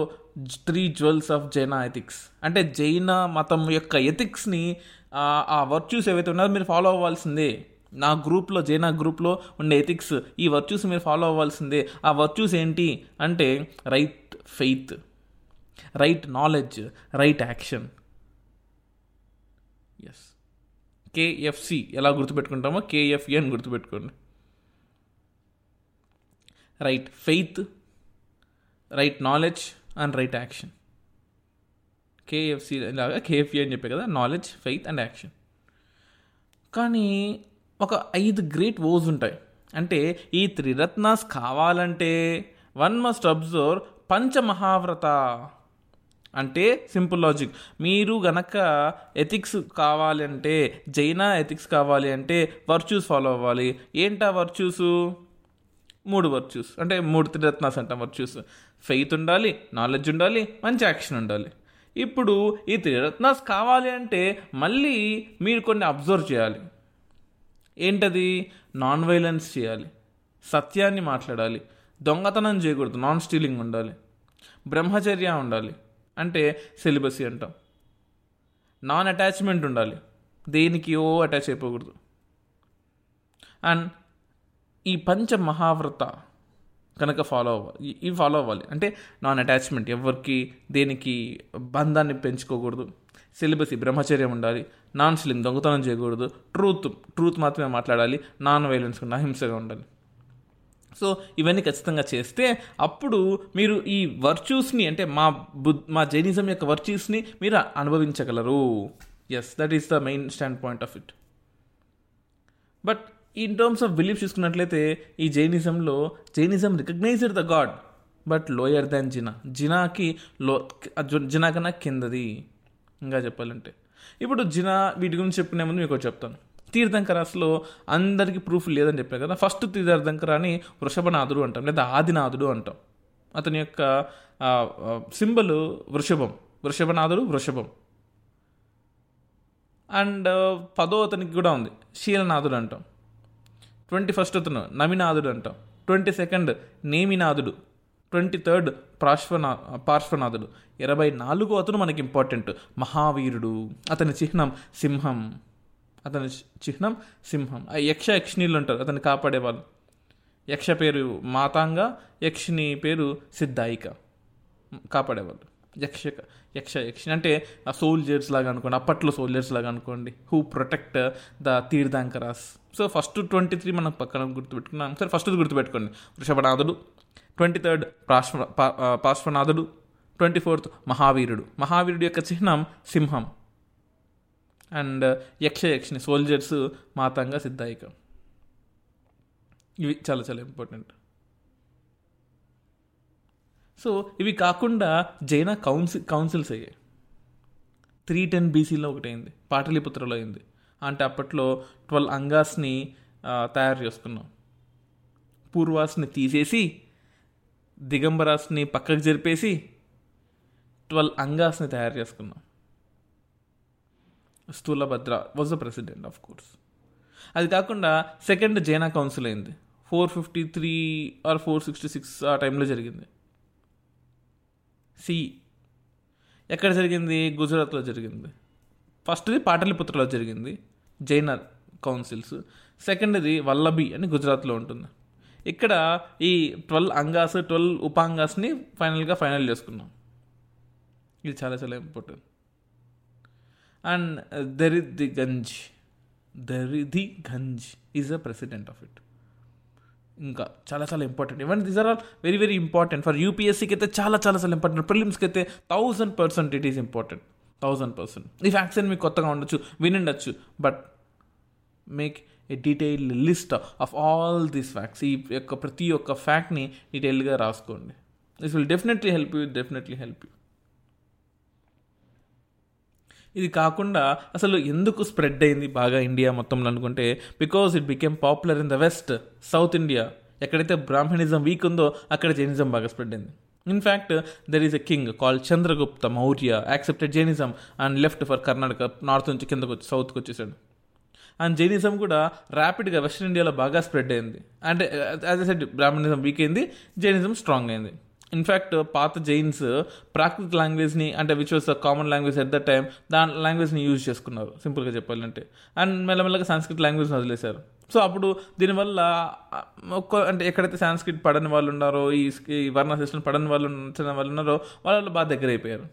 three 0.66 0.88
jewels 0.88 1.30
of 1.32 1.44
Jaina 1.54 1.74
ethics 1.74 2.20
అంటే 2.44 2.62
జైన 2.78 3.10
మతం 3.26 3.70
యొక్క 3.70 3.94
ఎథిక్స్ని 4.10 4.64
ఆ 5.14 5.58
వర్చ్యూస్ 5.72 6.08
ఏవైతే 6.08 6.30
ఉన్నారో 6.30 6.50
మీరు 6.52 6.64
ఫాలో 6.64 6.88
అవ్వాల్సిందే. 6.90 7.66
నా 7.92 8.12
గ్రూప్లో 8.26 8.60
జైనా 8.62 8.88
గ్రూప్లో 8.88 9.32
ఉండే 9.60 9.78
ఎథిక్స్ 9.78 10.14
ఈ 10.38 10.48
వర్చ్యూస్ 10.48 10.86
మీరు 10.86 11.00
ఫాలో 11.00 11.26
అవ్వాల్సిందే. 11.26 11.80
ఆ 12.04 12.12
వర్చ్యూస్ 12.20 12.54
ఏంటి? 12.54 12.86
అంటే 13.20 13.48
right 13.86 14.34
faith 14.46 14.94
right 15.96 16.24
knowledge 16.32 16.80
right 17.16 17.42
action 17.42 17.86
as 20.08 20.24
KFC 21.16 21.78
ఎలా 21.94 22.10
గుర్తుపెట్టుకుంటామో 22.18 22.80
కేఎఫ్ఈ 22.92 23.36
అని 23.36 23.50
గుర్తుపెట్టుకోండి. 23.50 24.12
Right 26.80 27.08
faith 27.26 27.60
right 28.90 29.18
knowledge 29.22 29.64
and 29.98 30.16
right 30.16 30.36
action 30.42 30.72
KFC 32.28 32.76
లాగా 32.98 33.18
కేఎఫ్ఈ 33.18 33.58
అని 33.62 33.72
చెప్పే 33.72 33.88
కదా 33.88 34.04
నాలెడ్జ్ 34.18 34.48
ఫెయిత్ 34.64 34.86
అండ్ 34.88 35.00
యాక్షన్ 35.00 35.32
కానీ 36.74 37.06
ఒక 37.80 37.94
ఐదు 38.16 38.42
గ్రేట్ 38.56 38.80
ఓజ్ 38.90 39.06
ఉంటాయి. 39.08 39.34
అంటే 39.74 39.98
ఈ 40.34 40.42
త్రిరత్నాస్ 40.56 41.24
కావాలంటే 41.30 42.10
వన్ 42.76 42.96
మస్ట్ 43.00 43.26
అబ్జర్వ్ 43.26 43.80
పంచమహావ్రత 44.10 45.06
అంటే 46.34 46.88
సింపుల్ 46.92 47.22
లాజిక్. 47.22 47.52
మీరు 47.80 48.22
గనక 48.22 48.92
ఎథిక్స్ 49.16 49.56
కావాలంటే 49.76 50.84
జైనా 50.88 51.36
ఎథిక్స్ 51.36 51.68
కావాలి 51.68 52.12
అంటే 52.12 52.62
వర్చ్యూస్ 52.70 53.06
ఫాలో 53.06 53.32
అవ్వాలి. 53.32 53.78
ఏంటా 53.96 54.30
వర్చ్యూస్? 54.30 55.12
మూడు 56.06 56.28
వర్చ్యూస్. 56.28 56.80
అంటే 56.80 57.00
మూడు 57.00 57.28
త్రిరత్నాస్ 57.28 57.78
అంటాం 57.78 58.00
వర్చ్యూస్. 58.00 58.38
ఫెయిత్ 58.82 59.14
ఉండాలి 59.14 59.60
నాలెడ్జ్ 59.74 60.10
ఉండాలి 60.10 60.48
మంచి 60.64 60.78
యాక్షన్ 60.82 61.18
ఉండాలి. 61.18 61.52
ఇప్పుడు 61.96 62.58
ఈ 62.68 62.76
త్రిరత్నాస్ 62.76 63.48
కావాలి 63.48 63.90
అంటే 63.90 64.42
మళ్ళీ 64.54 65.26
మీరు 65.40 65.60
కొన్ని 65.60 65.84
అబ్జర్వ్ 65.84 66.32
చేయాలి. 66.32 66.60
ఏంటది? 67.78 68.52
నాన్ 68.76 69.04
వైలెన్స్ 69.04 69.58
చేయాలి. 69.58 69.86
సత్యాన్ని 70.44 71.00
మాట్లాడాలి. 71.00 71.62
దొంగతనం 72.02 72.58
చేయకూడదు. 72.58 72.98
నాన్ 72.98 73.20
స్టీలింగ్ 73.20 73.60
ఉండాలి. 73.60 73.92
బ్రహ్మచర్య 74.66 75.30
ఉండాలి. 75.30 75.72
అంటే 76.18 76.60
సిలబసీ 76.78 77.24
అంటాం. 77.24 77.52
నాన్ 78.84 79.08
అటాచ్మెంట్ 79.08 79.64
ఉండాలి. 79.64 79.96
దేనికి 80.48 80.96
ఓ 80.96 81.22
అటాచ్ 81.22 81.50
అయిపోకూడదు. 81.50 81.92
అండ్ 83.64 83.90
ఈ 84.86 84.96
పంచ 84.96 85.36
మహావ్రత 85.36 86.12
కనుక 87.00 87.22
ఫాలో 87.22 87.52
అవ్వాలి 87.52 87.96
ఇవి 88.02 88.16
ఫాలో 88.16 88.38
అవ్వాలి. 88.38 88.62
అంటే 88.70 88.96
నాన్ 89.22 89.38
అటాచ్మెంట్ 89.38 89.90
ఎవరికి 89.90 90.54
దేనికి 90.70 91.44
బంధాన్ని 91.58 92.14
పెంచుకోకూడదు. 92.14 92.92
సిలబస్ 93.36 93.74
బ్రహ్మచర్యం 93.74 94.30
ఉండాలి. 94.30 94.66
నాన్ 94.96 95.16
స్లిమ్ 95.16 95.44
దొంగతనం 95.44 95.80
చేయకూడదు. 95.80 96.26
ట్రూత్ 96.26 96.88
ట్రూత్ 96.88 97.38
మాత్రమే 97.38 97.70
మాట్లాడాలి. 97.70 98.20
నాన్ 98.40 98.66
వైలెన్స్ 98.66 99.04
అహింసగా 99.04 99.56
ఉండాలి. 99.56 99.84
సో 101.00 101.16
ఇవన్నీ 101.38 101.62
ఖచ్చితంగా 101.62 102.04
చేస్తే 102.14 102.62
అప్పుడు 102.80 103.38
మీరు 103.56 103.74
ఈ 103.86 104.20
వర్చ్యూస్ని 104.20 104.86
అంటే 104.86 105.04
మా 105.04 105.46
బుద్ 105.54 105.80
మా 105.88 106.04
జైనిజం 106.04 106.48
యొక్క 106.48 106.64
వర్చ్యూస్ని 106.64 107.24
మీరు 107.42 107.56
అనుభవించగలరు. 107.76 108.90
As 109.30 109.60
that 109.60 109.74
is 109.74 109.90
the 109.90 109.94
main 109.94 110.30
stand 110.30 110.62
point 110.64 110.82
of 110.82 110.96
it 110.96 111.12
but 112.84 113.00
in 113.36 113.58
terms 113.58 113.82
of 113.82 113.92
belief 113.92 114.24
చూసుకున్నట్లయితే 114.24 115.06
ఈ 115.20 115.28
జైనిజంలో 115.28 116.16
Jainism 116.36 116.76
recognized 116.76 117.32
the 117.32 117.38
god 117.38 117.70
but 118.28 118.50
lower 118.50 118.86
than 118.86 119.10
Jina 119.10 119.34
జినాకి 119.46 120.16
లో 120.40 120.68
జినా 121.26 121.50
కన్నా 121.50 121.70
కిందది. 121.70 122.44
ఇంకా 123.02 123.18
చెప్పాలంటే. 123.18 123.74
ఇప్పుడు 124.22 124.42
జినా 124.42 124.94
వీటి 124.98 125.16
గురించి 125.16 125.38
చెప్పుకునే 125.38 125.64
ముందు 125.64 125.80
మీకు 125.80 125.96
చెప్తాను. 125.96 126.36
తీర్థంకరాసులో 126.74 127.50
అందరికీ 127.88 128.38
ప్రూఫ్ 128.38 128.68
లేదని 128.68 128.98
చెప్పాను 128.98 129.26
కదా. 129.26 129.34
ఫస్ట్ 129.34 129.72
తీర్థంకరాని 129.72 130.52
వృషభనాథుడు 130.82 131.40
అంటాం 131.40 131.64
లేదా 131.66 131.84
ఆదినాథుడు 131.84 132.46
అంటాం. 132.46 132.76
అతని 133.36 133.58
యొక్క 133.58 134.04
సింబల్ 135.14 135.52
వృషభం. 135.88 136.32
వృషభనాథుడు 136.64 137.22
వృషభం. 137.32 137.66
అండ్ 139.90 140.28
పదో 140.78 141.02
అతనికి 141.02 141.32
కూడా 141.32 141.50
ఉంది 141.50 141.70
శీలనాథుడు 141.96 142.54
అంటాం. 142.54 142.82
ట్వంటీ 143.88 144.12
ఫస్ట్ 144.12 144.36
అతను 144.36 144.64
నమినాథుడు 144.72 145.28
అంటాం. 145.28 145.54
ట్వంటీ 145.86 146.12
సెకండ్ 146.12 146.56
నేమినాథుడు. 146.84 147.50
ట్వంటీ 148.10 148.38
థర్డ్ 148.38 148.70
పార్శ్వనా 149.02 149.54
పార్శ్వనాథుడు. 149.88 150.48
ఇరవై 150.80 151.10
నాలుగో 151.10 151.58
అతను 151.58 151.78
మనకి 151.78 152.00
ఇంపార్టెంట్ 152.00 152.50
మహావీరుడు. 152.78 153.70
అతని 153.90 154.12
చిహ్నం 154.22 154.52
సింహం. 154.74 155.18
అతని 156.06 156.26
చిహ్నం 156.56 156.96
సింహం. 157.26 157.66
ఆ 157.70 157.76
యక్ష 157.76 158.10
యక్షిణీలు 158.10 158.58
ఉంటారు 158.58 158.78
అతన్ని 158.78 159.00
కాపాడేవాళ్ళు. 159.00 159.62
యక్ష 160.48 160.70
పేరు 160.70 161.20
మాతాంగ 161.24 161.90
యక్షిణి 162.22 162.74
పేరు 162.74 163.18
సిద్ధాయిక. 163.34 163.88
కాపాడేవాళ్ళు. 164.92 165.84
యక్ష 165.84 166.06
యక్ష 166.56 166.76
యక్షిణి. 166.76 167.12
అంటే 167.12 167.46
ఆ 167.68 167.70
సోల్జర్స్ 167.70 168.32
లాగా 168.32 168.50
అనుకోండి 168.50 168.76
అప్పట్లో 168.76 169.12
సోల్జర్స్ 169.12 169.52
లాగా 169.52 169.68
అనుకోండి. 169.68 170.14
Who 170.32 170.42
protect 170.42 171.10
the 171.42 171.58
Tirthankaras 171.58 172.76
so 172.78 172.86
first 172.88 173.28
twenty 173.28 173.56
three 173.56 173.72
మనం 173.72 173.90
పక్కన 173.90 174.36
గుర్తుపెట్టుకున్నాం. 174.36 174.94
సరే 175.00 175.08
ఫస్ట్ 175.08 175.30
గుర్తుపెట్టుకోండి. 175.30 175.92
వృషభనాథుడు 176.18 176.76
ట్వంటీ 177.36 177.58
థర్డ్ 177.58 177.84
పార్శ్వ 178.10 178.44
పార్శ్వనాథుడు 178.94 179.68
ట్వంటీ 180.18 180.40
ఫోర్త్ 180.40 180.68
మహావీరుడు. 180.88 181.44
మహావీరుడు 181.58 182.04
యొక్క 182.04 182.18
చిహ్నం 182.18 182.64
సింహం. 182.86 183.30
అండ్ 184.74 185.04
యక్ష 185.42 185.64
యక్షిని 185.64 186.00
సోల్జర్స్ 186.00 186.68
మాతంగా 186.96 187.38
సిద్ధాయిక. 187.38 187.84
ఇవి 189.78 189.94
చాలా 190.10 190.24
చాలా 190.30 190.40
ఇంపార్టెంట్ 190.40 190.90
సో 193.84 193.90
ఇవి 194.20 194.32
కాకుండా 194.32 194.90
జైన 195.22 195.54
కౌన్సిల్ 195.54 196.04
కౌన్సిల్స్ 196.04 196.52
అయ్యాయి. 196.52 196.74
త్రీ 198.06 198.20
టెన్ 198.26 198.48
బీసీలో 198.50 198.90
ఒకటి 198.90 199.08
అయింది 199.08 199.32
పాటలీపుత్రలో 199.50 200.14
అయింది. 200.16 200.40
అంటే 200.82 201.04
అప్పట్లో 201.04 201.46
ట్వెల్వ్ 201.88 202.10
అంగాస్ని 202.10 202.94
తయారు 203.54 203.84
చేసుకున్నాం. 203.84 204.26
పూర్వాస్ని 205.56 206.06
తీసేసి 206.06 206.62
దిగంబరాస్ని 207.80 208.64
పక్కకు 208.64 208.98
జరిపేసి 208.98 209.70
ట్వెల్వ్ 210.90 211.20
అంగాస్ని 211.20 211.68
తయారు 211.68 211.96
చేసుకున్నాం. 211.98 212.40
Sthulabhadra 214.52 215.24
was 215.36 215.50
the 215.50 215.60
president 215.60 216.06
of 216.06 216.20
course 216.20 216.58
అది 217.36 217.48
కాకుండా 217.48 218.04
సెకండ్ 218.26 218.60
జైనా 218.60 218.88
కౌన్సిల్ 218.88 219.26
అయింది. 219.26 219.50
Four 219.88 220.10
fifty 220.10 220.44
three 220.44 220.72
or 221.26 221.38
four 221.38 221.62
sixty 221.62 221.88
six 221.88 222.24
ఆ 222.24 222.36
టైంలో 222.36 222.66
జరిగింది. 222.66 223.06
సి 225.00 225.34
ఎక్కడ 226.50 226.72
జరిగింది? 226.72 227.36
గుజరాత్లో 227.36 227.82
జరిగింది. 227.82 228.28
ఫస్ట్ది 229.08 229.38
పాటలిపుత్రలో 229.38 230.06
జరిగింది. 230.06 230.58
జైన 231.02 231.38
కౌన్సిల్స్ 231.84 232.40
సెకండ్ది 232.80 233.40
వల్లభి 233.40 233.94
అని 233.94 234.06
గుజరాత్లో 234.08 234.54
ఉంటుంది. 234.54 234.86
ఇక్కడ 235.46 236.00
ఈ 236.20 236.54
ట్వెల్వ్ 236.68 236.90
అంగాస్ 236.90 237.42
ట్వెల్వ్ 237.42 237.82
ఉపాంగాస్ని 237.82 238.64
ఫైనల్గా 238.80 239.14
ఫైనల్ 239.14 239.50
చేసుకున్నాం. 239.50 239.90
ఇది 241.24 241.36
చాలా 241.44 241.54
చాలా 241.54 241.76
ఇంపార్టెంట్ 241.76 242.22
అండ్ 243.84 244.20
దరిది 244.56 245.14
గంజ్ 245.20 245.52
దరిది 246.36 247.16
Ganj 247.32 247.62
is 247.96 248.12
a 248.12 248.16
president 248.16 248.70
of 248.70 248.82
it 248.82 249.00
ఇంకా 250.20 250.48
చాలా 250.72 250.86
చాలా 250.92 251.04
important 251.04 251.42
even 251.42 251.62
these 251.62 251.78
are 251.78 251.86
all 251.86 251.98
very 252.24 252.36
very 252.36 252.54
important 252.54 253.04
for 253.04 253.16
యూపీఎస్సీకి 253.16 253.74
అయితే 253.74 254.02
చాలా 254.02 254.20
చాలా 254.26 254.38
చాలా 254.38 254.54
ఇంపార్టెంట్ 254.54 254.88
ప్రిలిమ్స్కి 254.88 255.24
అయితే 255.24 255.44
thousand 255.70 256.18
percent 256.18 256.54
it 256.54 256.66
is 256.66 256.78
important 256.78 257.22
thousand 257.62 257.98
percent 257.98 258.46
ఈ 258.46 258.50
ఫ్యాక్ట్స్ 258.50 258.78
మీకు 258.78 259.00
కొత్తగా 259.00 259.28
ఉండొచ్చు 259.28 259.60
వినుండొచ్చు 259.80 260.34
but 260.60 260.84
make 261.88 262.18
a 262.50 262.56
detail 262.56 263.24
list 263.26 263.54
of 263.54 263.94
all 263.94 264.48
these 264.48 264.72
facts 264.72 265.04
ఈ 265.04 265.24
యొక్క 265.30 265.54
ప్రతి 265.54 265.92
ఒక్క 265.92 266.14
ఫ్యాక్ట్ని 266.14 266.72
డీటెయిల్గా 266.92 267.36
రాసుకోండి. 267.36 267.94
This 268.42 268.54
will 268.54 268.68
definitely 268.68 269.10
help 269.10 269.36
you 269.36 269.44
definitely 269.44 269.96
help 269.96 270.26
you 270.26 270.30
ఇది 273.36 273.48
కాకుండా 273.60 274.02
అసలు 274.34 274.56
ఎందుకు 274.72 275.02
స్ప్రెడ్ 275.02 275.42
అయింది 275.46 275.68
బాగా 275.80 276.00
ఇండియా 276.08 276.32
మొత్తంలో 276.32 276.68
అనుకుంటే 276.72 277.06
because 277.40 277.72
it 277.78 277.86
became 277.92 278.16
popular 278.26 278.60
in 278.64 278.70
the 278.74 278.78
west 278.84 279.12
south 279.52 279.76
India 279.82 280.04
ఎక్కడైతే 280.44 280.74
బ్రాహ్మణిజం 280.90 281.42
వీక్ 281.48 281.66
ఉందో 281.66 281.86
అక్కడ 282.12 282.30
జైనిజం 282.38 282.70
బాగా 282.76 282.88
స్ప్రెడ్ 282.92 283.14
అయింది. 283.14 283.32
In fact 283.66 284.12
there 284.52 284.64
is 284.68 284.74
a 284.74 284.82
king 284.88 285.10
call 285.20 285.38
Chandragupta 285.48 286.06
Maurya 286.18 286.50
accepted 286.74 287.12
Jainism 287.16 287.50
and 287.84 287.98
left 288.04 288.24
for 288.30 288.40
Karnataka 288.48 288.90
north 289.10 289.30
నుంచి 289.32 289.46
కిందకు 289.52 289.72
వచ్చి 289.74 289.86
సౌత్కి 289.92 290.18
వచ్చేసాడు. 290.18 290.54
అండ్ 291.42 291.54
జైనిజం 291.58 291.94
కూడా 292.02 292.18
ర్యాపిడ్గా 292.58 292.98
వెస్ట్ 293.04 293.22
ఇండియాలో 293.28 293.52
బాగా 293.62 293.80
స్ప్రెడ్ 293.86 294.12
అయింది. 294.16 294.40
అంటే 294.70 294.84
as 295.30 295.40
a 295.44 295.46
said 295.50 295.64
Brahmanism 295.78 296.20
weak 296.26 296.40
అయింది 296.44 296.62
జైనిజం 297.04 297.32
స్ట్రాంగ్ 297.42 297.70
అయింది. 297.74 297.92
ఇన్ఫ్యాక్ట్ 298.36 298.74
uh, 298.74 298.84
పాత 298.96 299.12
జైన్స్ 299.28 299.62
uh, 299.70 299.80
ప్రాకృత 300.16 300.50
లాంగ్వేజ్ని 300.60 301.08
అంటే 301.20 301.32
which 301.40 301.52
was 301.54 301.66
the 301.70 301.76
common 301.86 302.10
language 302.12 302.38
at 302.44 302.52
the 302.56 302.60
time 302.70 302.84
దాని 303.12 303.34
లాంగ్వేజ్ని 303.46 303.82
యూజ్ 303.88 304.02
చేసుకున్నారు 304.08 304.52
సింపుల్గా 304.64 304.92
చెప్పాలంటే. 304.98 305.44
అండ్ 305.76 305.96
మెల్లమెల్లగా 306.10 306.48
సంస్కృత్ 306.52 306.82
లాంగ్వేజ్ని 306.86 307.16
వదిలేశారు. 307.18 307.60
సో 307.94 308.00
అప్పుడు 308.00 308.30
దీనివల్ల 308.62 309.00
uh, 309.58 309.64
ఒక్క 310.00 310.14
అంటే 310.30 310.44
ఎక్కడైతే 310.52 310.80
సాంస్క్రిట్ 310.86 311.20
పడని 311.26 311.50
వాళ్ళు 311.56 311.70
ఉన్నారో 311.74 312.04
ఈ 312.20 312.58
వర్ణ 312.78 312.94
సిస్టమ్ 313.02 313.24
పడని 313.28 313.50
వాళ్ళు 313.54 313.70
నచ్చిన 313.76 314.16
వాళ్ళు 314.20 314.32
ఉన్నారో 314.36 314.56
వాళ్ళు 314.86 315.12
బాగా 315.18 315.28
దగ్గర 315.34 315.50
అయిపోయారు 315.56 315.86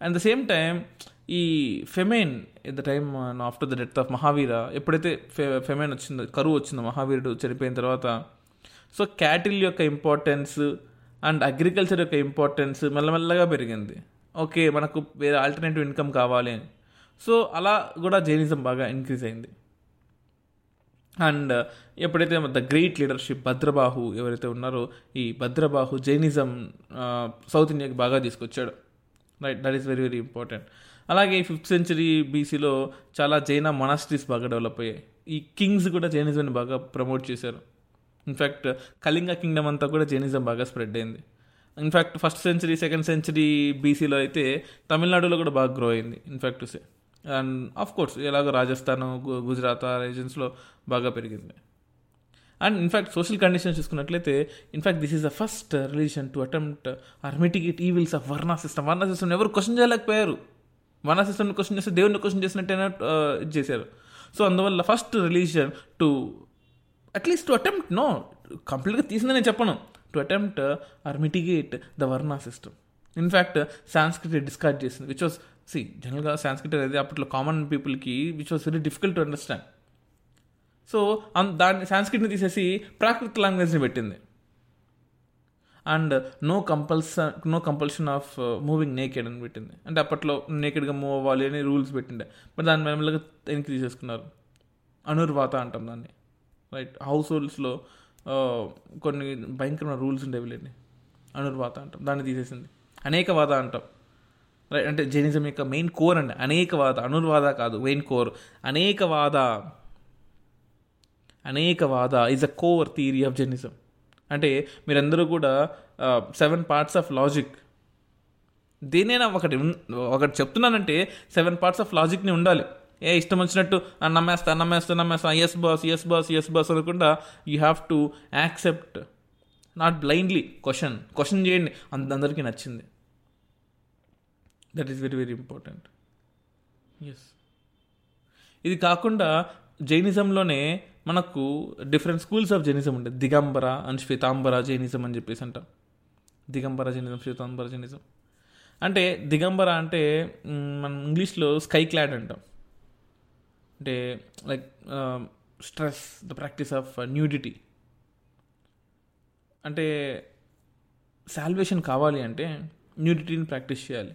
అండ్ 0.00 0.14
ద 0.16 0.20
సేమ్ 0.20 0.40
టైం 0.46 0.76
ఈ 1.30 1.42
famine 1.94 2.32
at 2.68 2.76
the 2.78 2.82
time 2.88 3.08
after 3.48 3.68
the 3.68 3.74
death 3.74 3.98
of 3.98 4.10
Mahavira 4.12 4.54
ఎప్పుడైతే 4.72 5.10
ఫె 5.36 5.44
ఫెమైన్ 5.60 5.92
వచ్చిందో 5.92 6.24
కరువు 6.36 6.54
వచ్చిందో 6.54 6.82
మహావీరుడు 6.82 7.30
చనిపోయిన 7.42 7.74
తర్వాత 7.74 8.06
సో 8.96 9.02
క్యాటిల్ 9.18 9.58
యొక్క 9.62 9.80
ఇంపార్టెన్స్ 9.92 10.56
అండ్ 11.22 11.42
అగ్రికల్చర్ 11.50 12.00
యొక్క 12.00 12.14
ఇంపార్టెన్స్ 12.26 12.84
మెల్లమెల్లగా 12.96 13.44
పెరిగింది. 13.54 13.96
ఓకే 14.34 14.62
మనకు 14.76 14.98
వేరే 15.16 15.36
ఆల్టర్నేటివ్ 15.36 15.82
ఇన్కమ్ 15.88 16.12
కావాలి 16.20 16.50
అని. 16.56 16.66
సో 17.20 17.34
అలా 17.58 17.74
కూడా 18.04 18.18
జైనిజం 18.18 18.62
బాగా 18.68 18.84
ఇంక్రీజ్ 18.96 19.24
అయింది. 19.24 19.50
అండ్ 21.16 21.52
ఎప్పుడైతే 21.98 22.36
ద 22.58 22.60
గ్రేట్ 22.70 23.00
లీడర్షిప్ 23.00 23.42
భద్రబాహు 23.48 24.14
ఎవరైతే 24.20 24.46
ఉన్నారో 24.46 24.82
ఈ 25.16 25.24
భద్రబాహు 25.32 25.96
జైనిజం 25.98 26.50
సౌత్ 27.52 27.72
ఇండియాకి 27.74 27.96
బాగా 28.02 28.18
తీసుకొచ్చాడు. 28.18 28.72
Right 29.44 29.60
that 29.64 29.76
is 29.78 29.86
very 29.86 30.02
very 30.02 30.18
important 30.18 30.66
అలాగే 31.08 31.42
ఫిఫ్త్ 31.42 31.66
సెంచరీ 31.66 32.22
బీసీలో 32.32 32.72
చాలా 33.20 33.38
జైన 33.38 33.70
మొనాస్ట్రీస్ 33.70 34.26
బాగా 34.32 34.46
డెవలప్ 34.46 34.80
అయ్యాయి. 34.80 35.02
ఈ 35.28 35.38
కింగ్స్ 35.58 35.88
కూడా 35.88 36.08
జైనిజంని 36.08 36.52
బాగా 36.58 36.76
ప్రమోట్ 36.76 37.24
చేశారు. 37.30 37.60
ఇన్ఫ్యాక్ట్ 38.26 38.66
కళింగ 39.04 39.32
కింగ్డమ్ 39.42 39.68
అంతా 39.72 39.86
కూడా 39.94 40.04
జైనిజం 40.04 40.44
బాగా 40.50 40.64
స్ప్రెడ్ 40.70 40.96
అయింది. 40.96 41.20
In fact 41.76 42.16
first 42.22 42.40
century 42.46 42.74
second 42.76 43.04
century 43.10 43.46
బీసీలో 43.82 44.16
అయితే 44.16 44.44
తమిళనాడులో 44.90 45.36
కూడా 45.42 45.52
బాగా 45.58 45.70
గ్రో 45.78 45.88
అయింది 45.88 46.18
in fact 46.32 46.64
say 46.72 46.80
and 47.24 47.52
of 47.82 47.92
course 47.96 48.16
ఎలాగో 48.30 48.50
రాజస్థాన్ 48.60 49.04
గుజరాత్ 49.48 49.84
ఆ 49.90 49.92
రీజన్స్లో 50.04 50.46
బాగా 50.88 51.10
పెరిగింది. 51.10 51.54
And 52.60 52.76
in fact 52.84 53.12
social 53.14 53.38
conditions 53.44 53.76
చూసుకున్నట్లయితే 53.78 54.34
in fact 54.74 55.00
this 55.04 55.14
is 55.14 55.24
the 55.28 55.30
first 55.40 55.74
religion 55.92 56.28
to 56.34 56.40
attempt 56.46 56.88
or 57.26 57.36
mitigate 57.44 57.80
evils 57.88 58.14
of 58.18 58.26
varna 58.32 58.54
system 58.64 58.86
varna 58.90 59.04
system 59.12 59.32
ఎవరు 59.36 59.48
క్వశ్చన్ 59.56 59.76
చేయలేకపోయారు. 59.78 60.36
వర్ణ 61.06 61.22
సిస్టమ్ని 61.28 61.54
క్వశ్చన్ 61.58 61.76
చేస్తే 61.78 61.92
దేవుడిని 61.98 62.18
క్వశ్చన్ 62.24 62.42
చేసినట్టేనా 62.44 62.86
ఇది 63.44 63.52
చేశారు. 63.58 63.84
సో 64.36 64.42
అందువల్ల 64.48 64.82
first 64.90 65.14
religion 65.28 65.70
to 66.00 66.08
at least 67.16 67.48
to 67.48 67.52
attempt 67.52 67.92
no 67.92 68.30
కంప్లీట్గా 68.68 69.02
తీసిందని 69.02 69.34
నేను 69.34 69.48
చెప్పను. 69.48 69.78
To 70.14 70.18
attempt 70.18 70.60
or 71.06 71.18
mitigate 71.18 71.76
the 72.00 72.04
varna 72.04 72.36
system 72.36 72.72
in fact 73.18 73.58
Sanskrit 73.88 74.44
discard 74.44 74.84
చేసింది 74.84 75.08
విచ్ 75.08 75.22
వాస్ 75.22 75.38
సి 75.68 75.94
జనరల్గా 75.98 76.36
సాంస్క్రిట్ 76.36 76.74
అనేది 76.74 76.98
అప్పట్లో 76.98 77.26
కామన్ 77.26 77.70
పీపుల్కి 77.70 78.32
which 78.32 78.52
was 78.52 78.68
very 78.68 78.82
difficult 78.82 79.16
to 79.16 79.20
understand 79.20 79.62
so 80.92 81.22
అన్- 81.36 81.56
దాన్ని 81.56 81.86
సాంస్క్రిట్ని 81.86 82.30
తీసేసి 82.30 82.80
ప్రాకృత 83.00 83.38
లాంగ్వేజ్ని 83.38 83.80
పెట్టింది. 83.80 84.14
And 85.86 86.44
no 86.44 86.60
compulsion 86.60 87.48
no 87.48 87.60
compulsion 87.60 88.08
of 88.08 88.38
moving 88.38 88.96
naked 88.96 89.26
అని 89.26 89.40
పెట్టింది. 89.40 89.72
అంటే 89.86 90.00
అప్పట్లో 90.00 90.46
నేకెడ్గా 90.50 90.92
మూవ్ 90.92 91.18
అవ్వాలి 91.18 91.46
అని 91.46 91.60
రూల్స్ 91.60 91.94
పెట్టిండే. 91.94 92.28
బట్ 92.58 92.66
దాన్ని 92.66 92.86
మెల్లగా 92.86 93.20
వెనక్కి 93.48 93.72
తీసేసుకున్నారు 93.72 94.24
అనుర్వాత 95.06 95.56
అంటాం 95.56 95.88
దాన్ని. 95.88 96.08
రైట్ 96.74 96.96
హౌస్ 97.02 97.32
హోల్డ్స్లో 97.32 97.80
కొన్ని 99.02 99.34
భయంకరమైన 99.34 99.98
రూల్స్ 99.98 100.24
ఉండేవి 100.24 100.48
లేండి. 100.48 100.70
అనుర్వాత 101.36 101.78
అంటాం. 101.78 102.06
దాన్ని 102.06 102.24
తీసేసింది. 102.24 102.68
అనేకవాద 103.04 103.52
అంటాం. 103.52 103.82
రైట్ 104.72 104.88
అంటే 104.88 105.04
జైనిజం 105.04 105.46
యొక్క 105.46 105.60
మెయిన్ 105.60 105.88
కోర్ 105.88 106.18
అండి. 106.18 106.32
అనేకవాద 106.32 106.98
అనుర్వాద 106.98 107.42
కాదు 107.42 107.76
main 107.76 108.02
core 108.02 108.30
Anekavada 108.64 109.36
Anekavada 111.46 112.28
is 112.28 112.44
a 112.44 112.46
core 112.46 112.88
theory 112.96 113.24
of 113.24 113.34
Jainism 113.34 113.70
అంటే 114.30 114.68
మీరందరూ 114.88 115.24
కూడా 115.24 115.68
సెవెన్ 116.36 116.64
పార్ట్స్ 116.70 116.96
ఆఫ్ 116.96 117.12
లాజిక్ 117.12 117.54
దేనైనా 118.84 119.26
ఒకటి 119.26 119.56
ఉన్- 119.56 119.96
ఒకటి 119.96 120.32
చెప్తున్నానంటే 120.40 121.12
సెవెన్ 121.34 121.56
పార్ట్స్ 121.62 121.80
ఆఫ్ 121.80 121.94
లాజిక్ని 121.94 122.30
ఉండాలి. 122.30 122.64
ఏ 123.08 123.12
ఇష్టం 123.20 123.38
వచ్చినట్టు 123.44 123.78
నమ్మేస్తా 124.16 124.50
నమ్మేస్తా 124.60 124.94
నమ్మేస్తా. 125.00 125.32
Yes 125.44 125.56
boss 125.64 125.84
yes 125.94 126.06
boss 126.12 126.30
yes 126.38 126.50
boss 126.56 126.70
అనకుండా 126.74 127.10
you 127.48 127.56
have 127.64 127.80
to 127.90 127.98
accept 128.34 128.98
not 129.76 129.96
blindly 130.04 130.42
question 130.64 130.96
question 131.16 131.42
చేయండి. 131.46 131.72
అంత 131.92 132.12
అందరికీ 132.18 132.42
నచ్చింది. 132.48 132.84
That 134.76 134.90
is 134.92 135.00
very 135.06 135.16
very 135.22 135.34
important 135.40 135.86
yes 137.10 137.26
ఇది 138.64 138.76
కాకుండా 138.86 139.28
జైనిజంలోనే 139.82 140.60
మనకు 141.06 141.44
డిఫరెంట్ 141.92 142.22
స్కూల్స్ 142.22 142.52
ఆఫ్ 142.52 142.62
జైనిజం 142.66 142.94
ఉంటాయి. 142.94 143.14
దిగంబర 143.22 143.66
అండ్ 143.88 144.00
శ్వేతాంబర 144.00 144.60
జైనిజం 144.68 145.04
అని 145.04 145.16
చెప్పేసి 145.16 145.42
అంటాం. 145.44 145.64
దిగంబర 146.50 146.90
జైనిజం 146.90 147.18
శ్వేతాంబర 147.18 147.66
జైనిజం 147.66 148.00
అంటే 148.82 149.02
దిగంబర 149.32 149.70
అంటే 149.80 150.00
మనం 150.82 150.96
ఇంగ్లీష్లో 151.08 151.48
స్కై 151.66 151.82
క్లాడ్ 151.84 152.14
అంటాం. 152.18 152.40
అంటే 153.82 153.94
like 154.50 154.66
stress 155.68 156.02
the 156.28 156.32
practice 156.40 156.72
of 156.78 156.92
nudity 157.16 157.52
అంటే 159.64 159.84
శాల్వేషన్ 161.28 161.80
కావాలి 161.88 162.20
అంటే 162.26 162.46
న్యూడిటీని 163.04 163.46
ప్రాక్టీస్ 163.50 163.82
చేయాలి. 163.88 164.12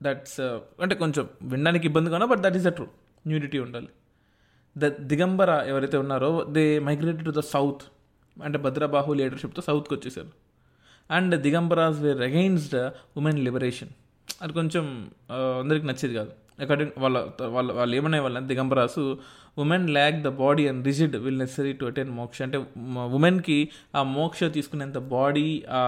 దట్స్ 0.00 0.38
uh, 0.46 0.58
అంటే 0.82 0.94
కొంచెం 1.02 1.24
వినడానికి 1.52 1.86
ఇబ్బంది 1.90 2.08
కానో 2.12 2.26
but 2.32 2.42
that 2.44 2.56
is 2.58 2.66
the 2.68 2.72
true 2.78 2.86
nudity 3.30 3.58
ఉండాలి. 3.64 3.90
ద 4.76 4.88
దిగంబర 5.10 5.50
ఎవరైతే 5.70 5.96
ఉన్నారో 6.04 6.30
they 6.56 6.64
migrated 6.88 7.26
to 7.28 7.34
the 7.40 7.42
south 7.54 7.82
అంటే 8.36 8.58
భద్రబాహు 8.66 9.12
లీడర్షిప్తో 9.20 9.62
సౌత్కి 9.68 9.94
వచ్చేసారు. 9.96 10.30
And 11.10 11.34
Digambaras 11.46 12.00
were 12.06 12.22
against 12.30 12.76
women 13.20 13.40
liberation 13.48 13.92
అది 14.42 14.52
కొంచెం 14.60 14.84
uh, 15.36 15.54
అందరికి 15.62 15.86
నచ్చేది 15.90 16.14
కాదు. 16.20 16.32
అకార్డింగ్ 16.62 16.90
వాళ్ళ 16.98 17.18
వాళ్ళ 17.46 17.72
వాళ్ళు 17.72 17.96
ఏమనే 17.96 18.18
వాళ్ళ 18.18 18.38
Digambaras 18.38 19.18
women 19.58 19.90
lack 19.90 20.16
the 20.22 20.28
body 20.28 20.68
and 20.68 20.86
rigid 20.86 21.16
will 21.16 21.38
necessary 21.38 21.72
to 21.72 21.84
attain 21.84 22.10
moksha 22.10 22.42
అంటే 22.42 22.58
ఉమెన్కి 23.18 23.68
ఆ 23.94 24.02
మోక్ష 24.02 24.44
తీసుకునేంత 24.44 24.98
బాడీ 24.98 25.64
ఆ 25.70 25.82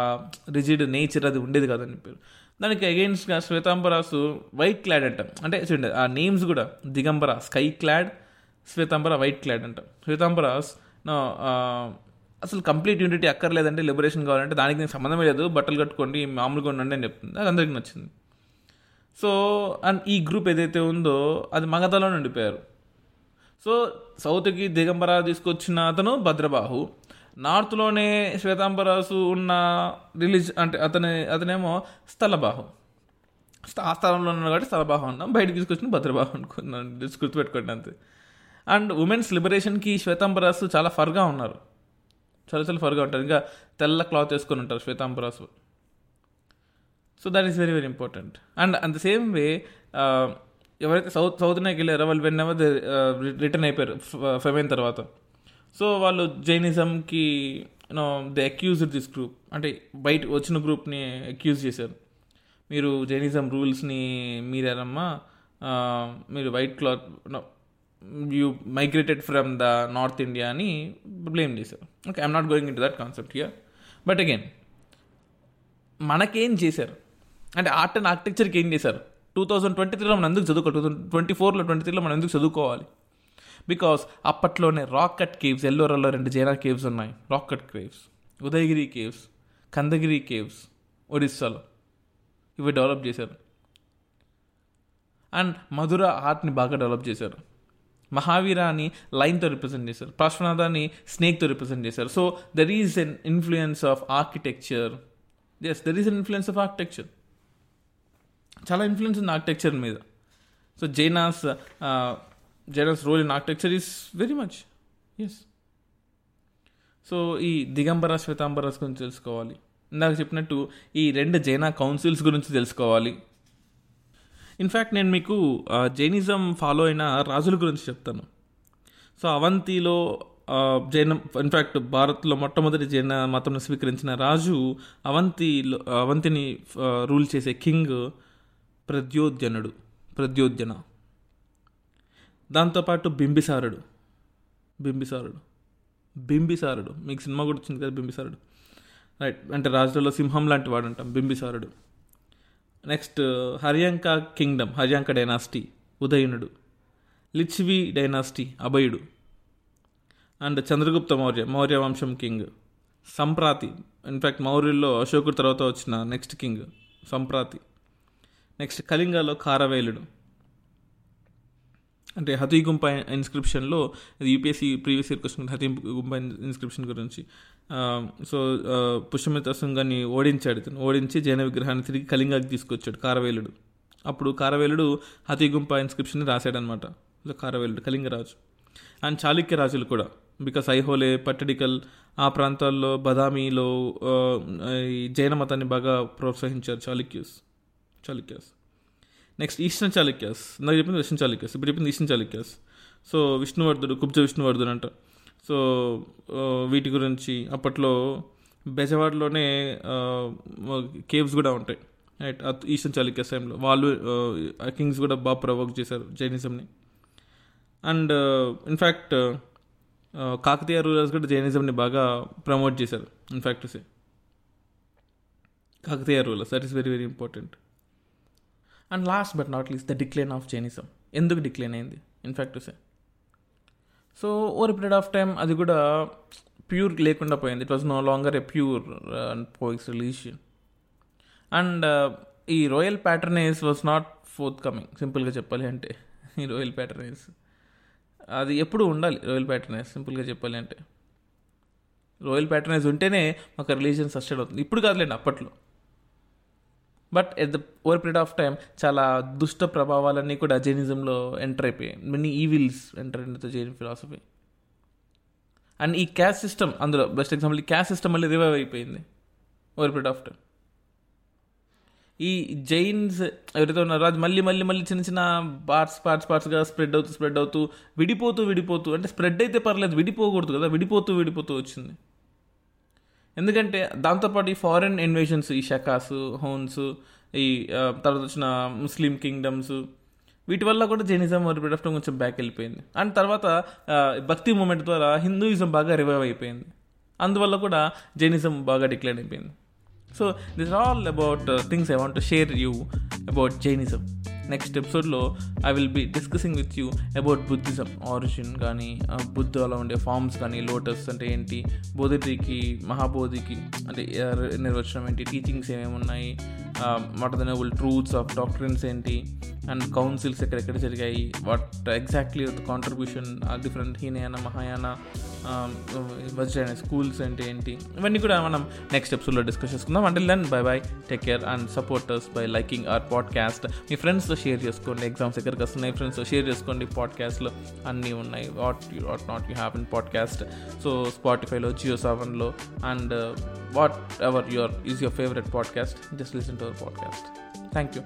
రిజిడ్ 0.52 0.92
నేచర్ 0.92 1.26
అది 1.26 1.38
ఉండేది 1.38 1.66
కాదని 1.66 1.90
చెప్పారు. 1.90 2.16
దానికి 2.62 2.86
అగెయిన్స్ట్గా 2.86 3.40
శ్వేతాంబరాసు 3.40 4.40
వైట్ 4.54 4.82
క్లాడ్ 4.82 5.04
అంటాం. 5.04 5.26
అంటే 5.44 5.66
చూడండి 5.72 5.88
ఆ 5.88 6.06
నేమ్స్ 6.06 6.44
కూడా 6.44 6.70
Digambara 6.86 7.38
sky 7.38 7.70
clad 7.70 8.10
Shvetambara 8.74 9.14
white 9.14 9.42
clad 9.42 9.64
అంటాం. 9.64 9.84
శ్వేతాంబరాస్ 10.04 10.70
అసలు 12.44 12.60
కంప్లీట్ 12.60 13.02
యూనిటీ 13.02 13.26
అక్కర్లేదంటే 13.26 13.82
లిబరేషన్ 13.82 14.26
కావాలంటే 14.26 14.54
దానికి 14.54 14.78
నేను 14.78 14.88
సంబంధమే 14.88 15.24
లేదు 15.24 15.48
బట్టలు 15.48 15.78
కట్టుకోండి 15.80 16.26
మామూలుగా 16.26 16.68
ఉండండి 16.68 16.94
అని 16.94 17.04
చెప్తుంది. 17.04 17.38
అది 17.38 17.48
అందరికీ 17.48 17.72
నచ్చింది. 17.72 18.10
సో 19.20 19.30
అండ్ 19.84 20.00
ఈ 20.08 20.26
గ్రూప్ 20.28 20.48
ఏదైతే 20.48 20.80
ఉందో 20.80 21.50
అది 21.52 21.66
మగధలో 21.66 22.06
ఉండిపోయారు 22.06 22.58
సో 23.64 23.92
సౌత్కి 24.18 24.68
దిగంబర 24.68 25.20
తీసుకొచ్చిన 25.20 25.80
అతను 25.80 26.16
భద్రబాహు. 26.16 26.88
నార్త్లోనే 27.38 28.38
శ్వేతాంబరాసు 28.40 29.14
ఉన్న 29.14 29.52
రిలీజ్ 30.18 30.52
అంటే 30.58 30.78
అతని 30.78 31.26
అతనేమో 31.26 31.82
స్థలబాహు. 32.08 32.64
ఆ 33.80 33.92
స్థలంలో 33.92 34.30
ఉన్నాడు 34.30 34.48
కాబట్టి 34.48 34.66
స్థలబాహు 34.66 35.06
అన్నాం. 35.06 35.32
బయటకు 35.32 35.52
తీసుకొచ్చిన 35.52 35.90
భద్రబాహు 35.90 36.36
అనుకున్నాను 36.36 37.00
జస్ట్ 37.00 37.24
గుర్తుపెట్టుకోండి 37.24 37.72
అంతే. 37.72 37.92
అండ్ 38.68 38.92
ఉమెన్స్ 38.92 39.32
లిబరేషన్కి 39.32 39.98
శ్వేతాంబరాసు 39.98 40.68
చాలా 40.76 40.88
ఫర్గా 40.88 41.24
ఉన్నారు. 41.24 41.54
చాలా 42.54 42.64
చాలా 42.64 42.78
ఫర్గా 42.78 43.02
ఉంటారు. 43.02 43.22
ఇంకా 43.22 43.42
తెల్ల 43.80 44.02
క్లాత్ 44.02 44.32
వేసుకొని 44.32 44.60
ఉంటారు 44.60 44.80
Shvetambaras. 44.80 45.61
So 47.22 47.28
that 47.34 47.48
is 47.50 47.58
very 47.62 47.74
very 47.78 47.88
important 47.94 48.34
and 48.62 48.76
and 48.84 48.94
the 48.96 49.00
same 49.08 49.26
way 49.38 49.46
ఎవరైతే 50.80 51.10
సౌత్ 51.16 51.36
సౌత్లోకి 51.42 51.78
వెళ్ళారో 51.80 52.04
వాళ్ళు 52.10 52.22
వెన్ 52.28 52.40
ఎవర్ 52.44 52.62
రిటర్న్ 53.44 53.66
అయిపోయారు 53.68 53.94
uh, 54.26 54.36
ఫెమైన్ 54.44 54.68
తర్వాత. 54.74 55.00
సో 55.78 55.84
వాళ్ళు 56.04 56.24
జైనిజంకి 56.48 57.24
you know 57.90 58.06
the 58.36 58.46
accused 58.50 58.92
this 58.94 59.08
group 59.14 59.34
అంటే 59.54 59.68
బయట 60.06 60.22
వచ్చిన 60.36 60.58
గ్రూప్ని 60.64 61.00
అక్యూజ్ 61.32 61.60
చేశారు. 61.66 61.94
మీరు 62.70 62.90
జైనిజం 63.10 63.46
రూల్స్ని 63.54 64.00
మీరేనమ్మా 64.52 65.06
మీరు 66.34 66.50
white 66.56 66.74
cloth 66.80 67.04
you 68.38 68.46
migrated 68.78 69.22
from 69.28 69.50
the 69.62 69.68
north 69.96 70.22
India 70.26 70.46
అని 70.54 70.68
బ్లేమ్ 71.36 71.54
చేశారు. 71.60 71.84
Okay 72.10 72.18
I'm 72.22 72.34
not 72.38 72.48
going 72.52 72.68
in 72.70 72.76
to 72.78 72.82
that 72.86 72.96
concept 73.02 73.32
here 73.36 73.52
but 74.08 74.22
again 74.24 74.44
మనకేం 76.00 76.52
చేశారు? 76.64 76.94
అంటే 77.56 77.70
ఆర్ట్ 77.70 77.96
అండ్ 77.96 78.08
ఆర్కిటెక్చర్కి 78.08 78.58
ఏం 78.58 78.72
చేశారు? 78.72 79.00
టూ 79.36 79.44
థౌజండ్ 79.44 79.74
ట్వంటీ 79.74 79.96
త్రీలో 79.96 80.16
మనం 80.16 80.26
ఎందుకు 80.26 80.44
చదువుకోవాలి? 80.44 80.82
టూ 80.82 80.88
థౌసండ్ 80.88 81.10
ట్వంటీ 81.10 81.34
ఫోర్లో 81.34 81.62
ట్వంటీ 81.62 81.82
త్రీలో 81.82 82.02
మనం 82.02 82.12
ఎందుకు 82.12 82.38
చదువుకోవాలి? 82.38 82.82
బికాస్ 83.68 84.00
అప్పట్లోనే 84.26 84.84
రాక్ 84.84 85.20
కట్ 85.20 85.36
కేవ్స్ 85.36 85.64
ఎల్లోరల్లో 85.64 86.10
రెండు 86.10 86.30
జైనా 86.30 86.52
కేవ్స్ 86.52 86.86
ఉన్నాయి. 86.86 87.14
Rocket 87.30 87.62
cut 87.62 87.72
caves 87.72 87.98
Udayagiri 88.44 88.86
caves 88.86 89.18
Khandagiri 89.74 90.18
caves 90.18 90.68
ఒడిస్సాలో. 91.10 91.62
ఇవి 92.58 92.72
డెవలప్ 92.72 93.06
చేశారు. 93.06 93.30
అండ్ 95.34 95.74
మధుర 95.74 96.04
ఆర్ట్ని 96.04 96.52
బాగా 96.52 96.76
డెవలప్ 96.76 97.08
చేశారు. 97.08 97.38
మహావీరాని 98.12 98.90
లైన్తో 99.14 99.48
రిప్రజెంట్ 99.48 99.90
చేశారు. 99.90 100.10
పార్శ్వనాథాన్ని 100.10 100.90
స్నేక్తో 101.08 101.46
రిప్రజెంట్ 101.46 101.86
చేశారు. 101.86 102.08
So 102.08 102.38
there 102.56 102.70
is 102.70 102.98
an 102.98 103.14
influence 103.26 103.84
of 103.84 104.02
architecture 104.10 104.92
yes 105.66 105.84
there 105.84 105.98
is 105.98 106.08
an 106.08 106.16
influence 106.16 106.50
of 106.50 106.58
architecture 106.58 107.06
చాలా 108.68 108.82
ఇన్ఫ్లుయెన్స్ 108.90 109.18
ఉంది 109.22 109.32
ఆర్కిటెక్చర్ 109.36 109.76
మీద. 109.84 109.96
So 110.80 110.86
Jainas 110.98 111.42
Jainas 112.68 113.02
role 113.08 113.22
in 113.24 113.32
architecture 113.38 113.72
is 113.78 113.90
very 114.20 114.34
much 114.40 114.56
yes 115.24 115.38
so 117.06 117.18
ఈ 117.48 117.52
దిగంబర 117.78 118.16
శ్వేతాంబరాస్ 118.24 118.78
గురించి 118.82 119.00
తెలుసుకోవాలి. 119.04 119.54
ఇందాక 119.92 120.12
చెప్పినట్టు 120.20 120.56
ఈ 121.00 121.04
రెండు 121.18 121.38
జైనా 121.46 121.68
కౌన్సిల్స్ 121.82 122.22
గురించి 122.28 122.50
తెలుసుకోవాలి. 122.58 123.12
ఇన్ఫ్యాక్ట్ 124.60 124.94
నేను 124.94 125.10
మీకు 125.16 125.36
uh, 125.76 125.88
జైనిజం 125.98 126.42
ఫాలో 126.60 126.82
అయిన 126.84 127.04
రాజుల 127.30 127.56
గురించి 127.62 127.82
చెప్తాను. 127.88 128.22
సో 129.20 129.26
అవంతిలో 129.28 129.96
uh, 130.54 130.78
జైన 130.94 131.12
ఇన్ఫ్యాక్ట్ 131.44 131.78
భారత్లో 131.94 132.36
మొట్టమొదటి 132.36 132.86
జైన 132.94 133.14
మతం 133.34 133.58
స్వీకరించిన 133.66 134.10
రాజు 134.24 134.58
అవంతిలో 135.10 135.78
అవంతిని 136.04 136.44
uh, 136.86 137.02
రూల్ 137.10 137.26
చేసే 137.34 137.54
కింగ్ 137.64 137.96
ప్రద్యోద్యనుడు 138.88 139.72
ప్రద్యోద్యన. 140.18 140.76
దాంతోపాటు 142.52 143.08
బింబిసారుడు 143.08 143.78
బింబిసారుడు 144.80 145.34
బింబిసారుడు. 146.16 146.90
మీకు 146.90 147.22
సినిమా 147.22 147.44
కూడా 147.44 147.58
వచ్చింది 147.58 147.84
కదా 147.84 147.94
బింబిసారుడు. 147.94 148.36
రైట్ 149.20 149.52
అంటే 149.52 149.70
రాజులలో 149.70 150.10
సింహం 150.10 150.48
లాంటి 150.48 150.70
వాడు 150.70 150.86
అంటాం 150.86 151.12
బింబిసారుడు. 151.12 151.68
Next 152.86 153.20
Haryanka 153.64 154.08
kingdom 154.08 154.70
Haryanka 154.70 155.10
dynasty 155.10 155.68
ఉదయనుడు. 156.02 156.50
Lichchhavi 157.36 157.90
dynasty 157.90 158.54
అభయుడు. 158.60 158.98
అండ్ 160.42 160.64
చంద్రగుప్త 160.72 161.12
మౌర్య 161.12 161.44
మౌర్య 161.44 161.76
వంశం 161.76 162.14
కింగ్. 162.14 162.46
సంప్రాతి. 163.18 163.70
ఇన్ఫ్యాక్ట్ 164.06 164.42
మౌర్యుల్లో 164.42 165.00
అశోకుడు 165.00 165.34
తర్వాత 165.34 165.62
వచ్చిన 165.62 166.02
నెక్స్ట్ 166.02 166.36
కింగ్ 166.36 166.62
సంప్రాతి. 167.10 167.60
నెక్స్ట్ 168.62 168.82
కళింగలో 168.90 169.34
కారవేలుడు. 169.44 170.02
అంటే 172.18 172.32
హతి 172.40 172.58
గుంప 172.64 172.84
ఇన్స్క్రిప్షన్లో 173.16 173.78
ఇది 174.20 174.30
UPSC 174.32 174.68
previous 174.84 175.10
year 175.10 175.20
question 175.22 175.46
Hathi 175.52 175.68
Gumpha 175.98 176.12
inscription 176.48 176.86
గురించి. 176.90 177.20
సో 178.30 178.38
పుష్యమిత 179.12 179.52
శృంగాన్ని 179.58 179.98
ఓడించాడు 180.16 180.58
ఇతను. 180.62 180.78
ఓడించి 180.86 181.18
జైన 181.26 181.42
విగ్రహాన్ని 181.48 181.84
తిరిగి 181.88 182.06
కళింగాకి 182.12 182.48
తీసుకొచ్చాడు 182.54 182.98
కారవేలుడు. 183.04 183.52
అప్పుడు 184.10 184.30
కారవేలుడు 184.40 184.86
హతి 185.30 185.46
గుంప 185.54 185.72
ఇన్స్క్రిప్షన్ 185.84 186.24
రాశాడనమాట 186.30 186.84
కారవేలుడు 187.42 187.82
కళింగరాజు. 187.86 188.34
అండ్ 189.06 189.18
చాళుక్య 189.24 189.56
రాజులు 189.60 189.86
కూడా. 189.92 190.06
బికాస్ 190.48 190.68
ఐహోలే 190.70 191.10
పట్టడికల్ 191.26 191.76
ఆ 192.18 192.28
ప్రాంతాల్లో 192.28 192.90
బదామీలో 193.06 193.68
ఈ 194.96 195.00
జైన 195.18 195.34
మతాన్ని 195.42 195.68
బాగా 195.74 195.94
ప్రోత్సహించారు 196.18 196.80
చాళుక్యూస్. 196.88 197.32
చాళుక్యాస్ 198.08 198.48
నెక్స్ట్ 199.38 199.60
ఈస్టర్న్ 199.66 199.94
చాళుక్యాస్ 199.96 200.42
ఇందాక 200.60 200.76
చెప్పింది 200.78 200.98
వెస్టర్న్ 200.98 201.20
చాళుక్యాస్ 201.22 201.54
ఇప్పుడు 201.56 201.70
చెప్పింది 201.70 201.90
ఈస్టర్న్ 201.92 202.10
చాళుక్యాస్ 202.12 202.52
సో 203.08 203.18
విష్ణువర్ధుడు 203.36 203.94
కుబ్జ 204.02 204.18
విష్ణువర్ధుడు 204.26 204.70
అంట. 204.74 204.86
సో 205.46 205.56
uh, 206.40 206.60
వీటి 206.72 206.90
గురించి 206.90 207.34
అప్పట్లో 207.56 207.92
బెజవాడలోనే 208.66 209.46
uh, 209.92 210.26
కేవ్స్ 211.10 211.34
కూడా 211.38 211.52
ఉంటాయి. 211.58 211.78
రైట్ 212.20 212.42
ఈస్టర్న్ 212.74 212.94
చాళుక్యాస్ 212.98 213.30
టైంలో 213.34 213.56
వాళ్ళు 213.66 213.88
uh, 214.12 214.70
కింగ్స్ 214.78 215.00
కూడా 215.04 215.16
బాగా 215.26 215.40
ప్రవోక్ 215.46 215.72
చేశారు 215.80 216.06
జైనిజంని. 216.20 216.66
And 217.84 218.12
in fact 218.72 219.14
Kakatiya 220.44 220.78
rulers 220.86 221.12
కూడా 221.12 221.26
జైనిజంని 221.26 221.74
బాగా 221.82 222.02
ప్రమోట్ 222.46 222.74
చేశారు 222.82 223.06
in fact 223.36 223.64
say 223.72 223.80
Kakatiya 225.84 226.18
rulers 226.22 226.52
that 226.54 226.64
is 226.66 226.74
very 226.78 226.90
very 226.90 227.04
important 227.12 227.54
and 228.92 229.04
last 229.08 229.36
but 229.36 229.50
not 229.50 229.72
least 229.72 229.88
the 229.92 229.96
decline 230.02 230.32
of 230.32 230.46
Jainism 230.48 230.86
ఎందుకు 231.14 231.40
డిక్లైన్ 231.40 231.74
అయింది? 231.74 231.98
In fact 232.24 232.58
say 232.66 232.72
so 234.20 234.28
over 234.46 234.72
period 234.76 234.94
of 234.94 235.12
time 235.12 235.38
అది 235.38 235.54
కూడా 235.54 235.78
pure 236.70 237.00
లేకుండా 237.00 237.36
పోయింది. 237.36 237.62
It 237.64 237.72
was 237.72 237.84
no 237.84 238.00
longer 238.00 238.36
a 238.36 238.44
pure 238.54 238.82
and 239.32 239.46
పోయిక్స్ 239.62 239.90
religion 239.90 240.38
and 241.52 241.86
ఈ 242.48 242.68
royal 242.68 242.98
patronize 242.98 243.64
was 243.64 243.86
not 243.86 244.08
forth 244.26 244.60
coming 244.64 244.90
సింపుల్గా 244.98 245.30
చెప్పాలి 245.30 245.66
అంటే 245.66 245.90
ఈ 246.42 246.46
రోయల్ 246.46 246.72
ప్యాటర్నైజ్ 246.72 247.22
అది 248.40 248.54
ఎప్పుడు 248.56 248.84
ఉండాలి 248.84 249.20
రోయల్ 249.24 249.48
ప్యాటర్నైజ్ 249.48 249.88
సింపుల్గా 249.88 250.22
చెప్పాలి 250.22 250.56
అంటే. 250.56 250.76
రాయల్ 252.20 252.48
ప్యాటర్నైజ్ 252.50 252.86
ఉంటేనే 252.86 253.36
మాకు 253.58 253.72
రిలీజియన్ 253.72 254.10
సస్టైడ్ 254.10 254.40
అవుతుంది. 254.40 254.60
ఇప్పుడు 254.60 254.80
కాదులేండి 254.80 255.14
అప్పట్లో. 255.14 255.50
But 257.16 257.30
at 257.42 257.52
the 257.56 257.60
over 257.86 258.00
period 258.02 258.20
of 258.24 258.34
time 258.40 258.52
చాలా 258.82 259.04
దుష్ట 259.42 259.64
ప్రభావాలన్నీ 259.76 260.36
కూడా 260.42 260.56
జైనిజంలో 260.66 261.16
ఎంటర్ 261.46 261.66
అయిపోయాయి. 261.68 261.98
Many 262.14 262.30
evils 262.44 262.84
enter 263.04 263.24
in 263.26 263.34
Jain 263.56 263.72
philosophy 263.80 264.20
and 265.80 265.96
ఈ 266.02 266.04
క్యాస్ట్ 266.18 266.42
సిస్టమ్ 266.46 266.72
అందులో 266.84 267.04
బెస్ట్ 267.18 267.34
ఎగ్జాంపుల్ 267.34 267.60
ఈ 267.64 267.66
క్యాస్ట్ 267.72 267.92
సిస్టమ్ 267.94 268.12
మళ్ళీ 268.14 268.28
రివైవ్ 268.34 268.56
అయిపోయింది. 268.60 269.00
ఓవర్ 269.76 269.92
పీరియడ్ 269.94 270.10
ఆఫ్ 270.14 270.22
టైం 270.26 270.36
ఈ 272.20 272.32
జైన్స్ 272.70 273.20
ఎవరైతే 273.58 273.80
ఉన్నారో 273.84 274.04
అది 274.08 274.18
మళ్ళీ 274.24 274.40
మళ్ళీ 274.48 274.64
మళ్ళీ 274.70 274.82
చిన్న 274.90 275.02
చిన్న 275.08 275.20
పార్ట్స్ 275.70 275.96
పార్ట్స్ 276.04 276.28
పార్ట్స్గా 276.30 276.58
స్ప్రెడ్ 276.70 276.94
అవుతూ 276.96 277.10
స్ప్రెడ్ 277.12 277.38
అవుతూ 277.38 277.60
విడిపోతూ 278.00 278.40
విడిపోతూ 278.50 278.88
అంటే 278.96 279.08
స్ప్రెడ్ 279.08 279.40
అయితే 279.44 279.58
పర్లేదు 279.58 279.96
విడిపోకూడదు 280.00 280.52
కదా 280.58 280.66
విడిపోతూ 280.66 281.10
విడిపోతూ 281.20 281.52
వచ్చింది. 281.60 281.92
ఎందుకంటే 283.38 283.90
దాంతోపాటు 283.96 284.50
ఈ 284.50 284.54
ఫారెన్ 284.54 285.00
ఇన్వేషన్స్ 285.00 285.52
ఈ 285.52 285.62
షకాస్ 285.62 286.12
హోన్స్ 286.42 286.92
ఈ 287.34 287.46
తర్వాత 288.04 288.22
వచ్చిన 288.22 288.46
ముస్లిం 288.82 289.16
కింగ్డమ్స్ 289.16 289.72
వీటి 290.48 290.64
వల్ల 290.64 290.84
కూడా 290.84 291.02
జైనిజం 291.04 291.42
పీరియడ్ 291.54 291.72
ఆఫ్ 291.72 291.82
టైం 291.82 291.92
కొంచెం 291.92 292.14
బ్యాక్ 292.18 292.36
వెళ్ళిపోయింది. 292.38 292.80
అండ్ 292.96 293.14
తర్వాత 293.14 293.46
భక్తి 294.28 294.52
మూమెంట్ 294.52 294.84
ద్వారా 294.84 295.16
హిందూయిజం 295.16 295.72
బాగా 295.72 295.94
రివైవ్ 295.94 296.22
అయిపోయింది. 296.22 296.66
అందువల్ల 297.20 297.56
కూడా 297.56 297.90
జైనిజం 298.16 298.54
బాగా 298.64 298.86
డిక్లైన్ 298.86 299.18
అయిపోయింది. 299.18 299.52
So 300.18 300.24
this 300.58 300.72
all 300.72 301.08
about 301.08 301.46
things 301.70 301.90
I 301.90 301.94
want 301.94 302.20
share 302.20 302.52
you 302.56 302.72
about 303.30 303.54
Jainism 303.66 304.02
next 304.52 304.78
ఎపిసోడ్లో 304.78 305.36
I 305.66 305.72
will 305.72 305.88
be 305.88 306.04
discussing 306.04 306.54
with 306.54 306.78
you 306.78 306.90
about 307.18 307.48
Buddhism 307.48 307.86
origin 308.12 308.56
కానీ 308.56 309.00
బుద్ధలో 309.30 309.76
ఉండే 309.76 309.94
ఫార్మ్స్ 309.94 310.38
కానీ 310.38 310.60
లోటస్ 310.60 311.08
అంటే 311.08 311.32
ఏంటి 311.32 311.64
బోధికి 311.96 312.82
మహాబోధికి 312.86 313.56
అంటే 313.88 314.02
నిర్వచనం 314.62 315.08
ఏంటి 315.08 315.24
టీచింగ్స్ 315.24 315.70
ఏమేమి 315.70 315.94
ఉన్నాయి 315.94 316.38
what 317.20 317.36
the 317.36 317.42
noble 317.42 317.72
truths 317.72 318.14
of 318.14 318.36
doctrines 318.36 318.84
ఏంటి 318.84 319.16
అండ్ 319.70 319.94
కౌన్సిల్స్ 319.94 320.42
ఎక్కడెక్కడ 320.42 320.76
జరిగాయి? 320.76 321.32
What 321.42 321.88
exactly 321.88 322.46
contribution 322.68 323.40
different 323.62 323.98
Hinayana 323.98 324.36
Mahayana 324.36 324.96
Vajrayana 326.34 326.74
schools 326.74 327.20
అంటే 327.20 327.50
ఏంటి 327.50 327.78
ఇవన్నీ 327.98 328.18
కూడా 328.18 328.42
మనం 328.42 328.68
నెక్స్ట్ 328.92 329.14
ఎపిసోడ్లో 329.14 329.42
డిస్కస్ 329.42 329.74
చేసుకుందాం. 329.74 330.04
అంటే 330.04 330.26
then 330.26 330.44
bye 330.48 330.62
bye 330.62 330.78
take 331.10 331.22
care 331.22 331.44
and 331.44 331.70
supporters 331.70 332.36
by 332.36 332.46
liking 332.46 332.86
or 332.86 333.02
podcast 333.12 333.66
మీ 333.66 333.96
ఫ్రెండ్స్తో 333.96 334.34
షేర్ 334.34 334.64
చేసుకోండి. 334.64 335.06
ఎగ్జామ్స్ 335.06 335.38
ఎక్కడికి 335.38 335.62
వస్తున్నాయి? 335.62 335.94
ఫ్రెండ్స్తో 335.94 336.24
షేర్ 336.24 336.48
చేసుకోండి. 336.48 336.86
పాడ్కాస్ట్లో 336.86 337.50
అన్నీ 337.88 338.12
ఉన్నాయి. 338.12 338.48
What 338.48 338.78
you 338.94 339.06
what 339.06 339.28
not 339.28 339.50
you 339.50 339.54
have 339.54 339.76
in 339.76 339.86
podcast 339.92 340.44
so 340.82 341.04
స్పాటిఫైలో 341.04 341.72
Jio 341.72 341.96
సెవెన్లో 341.96 342.54
and 342.86 343.14
what 343.74 344.22
ever 344.22 344.54
your 344.54 344.72
is 344.86 345.02
your 345.02 345.16
favourite 345.16 345.54
podcast 345.54 346.16
just 346.16 346.36
listen 346.36 346.58
to 346.58 346.64
our 346.64 346.82
podcast 346.82 347.28
thank 347.72 347.96
you 347.96 348.02